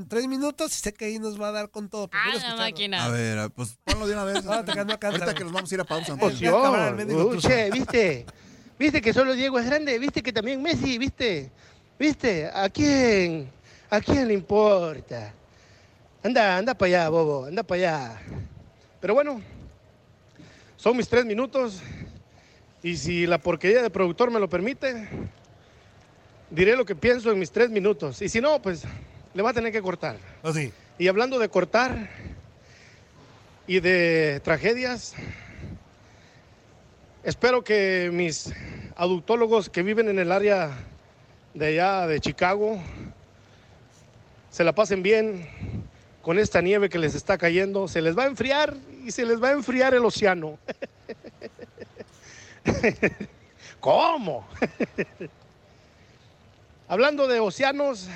[0.08, 2.08] tres minutos y sé que ahí nos va a dar con todo.
[2.08, 3.04] Prefiero Ah, la máquina.
[3.04, 4.42] a ver, pues ponlo de una vez.
[4.46, 5.24] No, te canto, cántalo.
[5.24, 6.16] Ahorita que nos vamos a ir a pausa.
[6.16, 7.38] Pues Emoción.
[7.38, 8.24] Che, ¿viste?
[8.78, 9.98] ¿Viste que solo Diego es grande?
[9.98, 10.96] ¿Viste que también Messi?
[10.96, 11.50] ¿Viste?
[11.98, 12.46] ¿Viste?
[12.46, 13.50] ¿A quién?
[13.90, 15.34] ¿A quién le importa?
[16.24, 18.20] Anda, anda para allá, bobo, anda para allá.
[19.02, 19.42] Pero bueno,
[20.78, 21.82] son mis tres minutos.
[22.82, 25.08] Y si la porquería de productor me lo permite,
[26.50, 28.22] diré lo que pienso en mis tres minutos.
[28.22, 28.84] Y si no, pues
[29.34, 30.16] le va a tener que cortar.
[30.42, 30.72] ¿O sí?
[30.98, 32.08] Y hablando de cortar
[33.66, 35.14] y de tragedias,
[37.22, 38.52] espero que mis
[38.96, 40.70] adultólogos que viven en el área
[41.54, 42.80] de allá de Chicago
[44.50, 45.46] se la pasen bien
[46.22, 47.86] con esta nieve que les está cayendo.
[47.86, 48.74] Se les va a enfriar
[49.04, 50.58] y se les va a enfriar el océano.
[53.80, 54.48] ¿Cómo?
[56.90, 58.08] Hablando de océanos,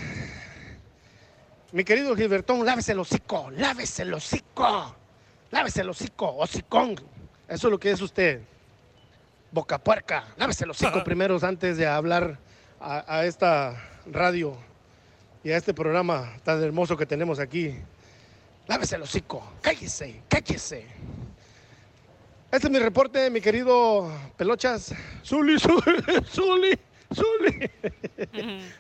[1.73, 4.97] mi querido Gilbertón, lávese el hocico, lávese el hocico,
[5.51, 6.95] lávese el hocico, hocicón.
[7.49, 8.41] Eso es lo que es usted.
[9.51, 12.39] Boca puerca, lávese el hocico primero antes de hablar
[12.81, 14.57] a, a esta radio
[15.45, 17.75] y a este programa tan hermoso que tenemos aquí.
[18.67, 20.87] Lávese el hocico, cállese, cállese.
[22.51, 24.95] Este es mi reporte, mi querido Pelochas.
[25.23, 26.79] Zuli, Zuli, Zuli,
[27.15, 27.71] Zuli.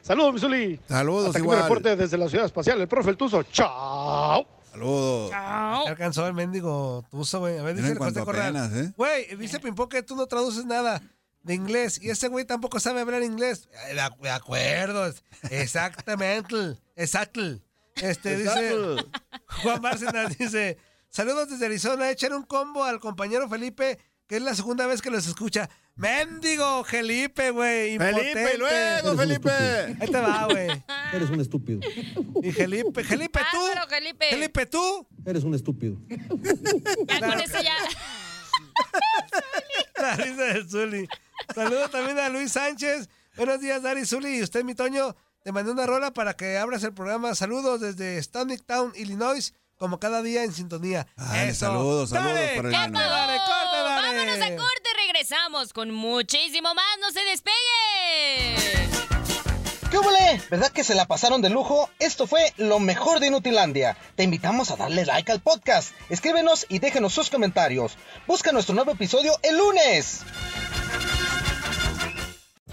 [0.02, 0.80] Saludos, mi Zuli.
[0.88, 1.58] Saludos, Hasta igual.
[1.58, 3.42] mi reporte desde la ciudad espacial, el profe El Tuzo.
[3.44, 4.46] Chao.
[4.70, 5.30] Saludos.
[5.30, 7.58] Ya alcanzó el mendigo tuzo, güey.
[7.58, 8.56] A ver, dice el Corral.
[8.74, 8.92] ¿eh?
[8.96, 11.02] Güey, dice Pimpón que tú no traduces nada
[11.42, 12.00] de inglés.
[12.02, 13.68] Y ese güey tampoco sabe hablar inglés.
[13.90, 15.12] Eh, De, acu- de acuerdo.
[15.50, 16.78] Exactamente.
[16.96, 17.40] Exacto.
[17.96, 18.74] Este dice.
[19.62, 20.78] Juan Bárcenas dice:
[21.10, 22.10] Saludos desde Arizona.
[22.10, 23.98] Echen un combo al compañero Felipe,
[24.32, 25.68] que es la segunda vez que los escucha.
[25.94, 27.98] Mendigo, Felipe, güey.
[27.98, 29.50] Felipe, luego, Felipe.
[29.50, 30.68] Ahí te va, güey.
[31.12, 31.80] Eres un estúpido.
[32.42, 33.66] Y Felipe, Felipe, tú.
[33.66, 34.24] Álvaro, Felipe.
[34.30, 35.06] Felipe, tú.
[35.26, 35.98] Eres un estúpido.
[36.08, 37.74] Ya con eso ya.
[40.00, 41.08] La risa de Zuli.
[41.54, 43.10] Saludos también a Luis Sánchez.
[43.36, 44.38] Buenos días, Dari Zuli.
[44.38, 45.14] Y usted, mi Toño,
[45.44, 47.34] te mandé una rola para que abras el programa.
[47.34, 51.06] Saludos desde Stonic Town, Illinois, como cada día en sintonía.
[51.34, 51.66] Eso.
[51.66, 53.42] saludos, saludos Dale, para el
[54.24, 56.98] Vámonos a corte, regresamos con muchísimo más.
[57.00, 58.54] ¡No se despegue!
[59.90, 60.40] ¿Qué huele?
[60.48, 61.90] ¿Verdad que se la pasaron de lujo?
[61.98, 63.96] Esto fue lo mejor de Inutilandia.
[64.14, 65.92] Te invitamos a darle like al podcast.
[66.08, 67.96] Escríbenos y déjenos sus comentarios.
[68.28, 70.20] Busca nuestro nuevo episodio el lunes.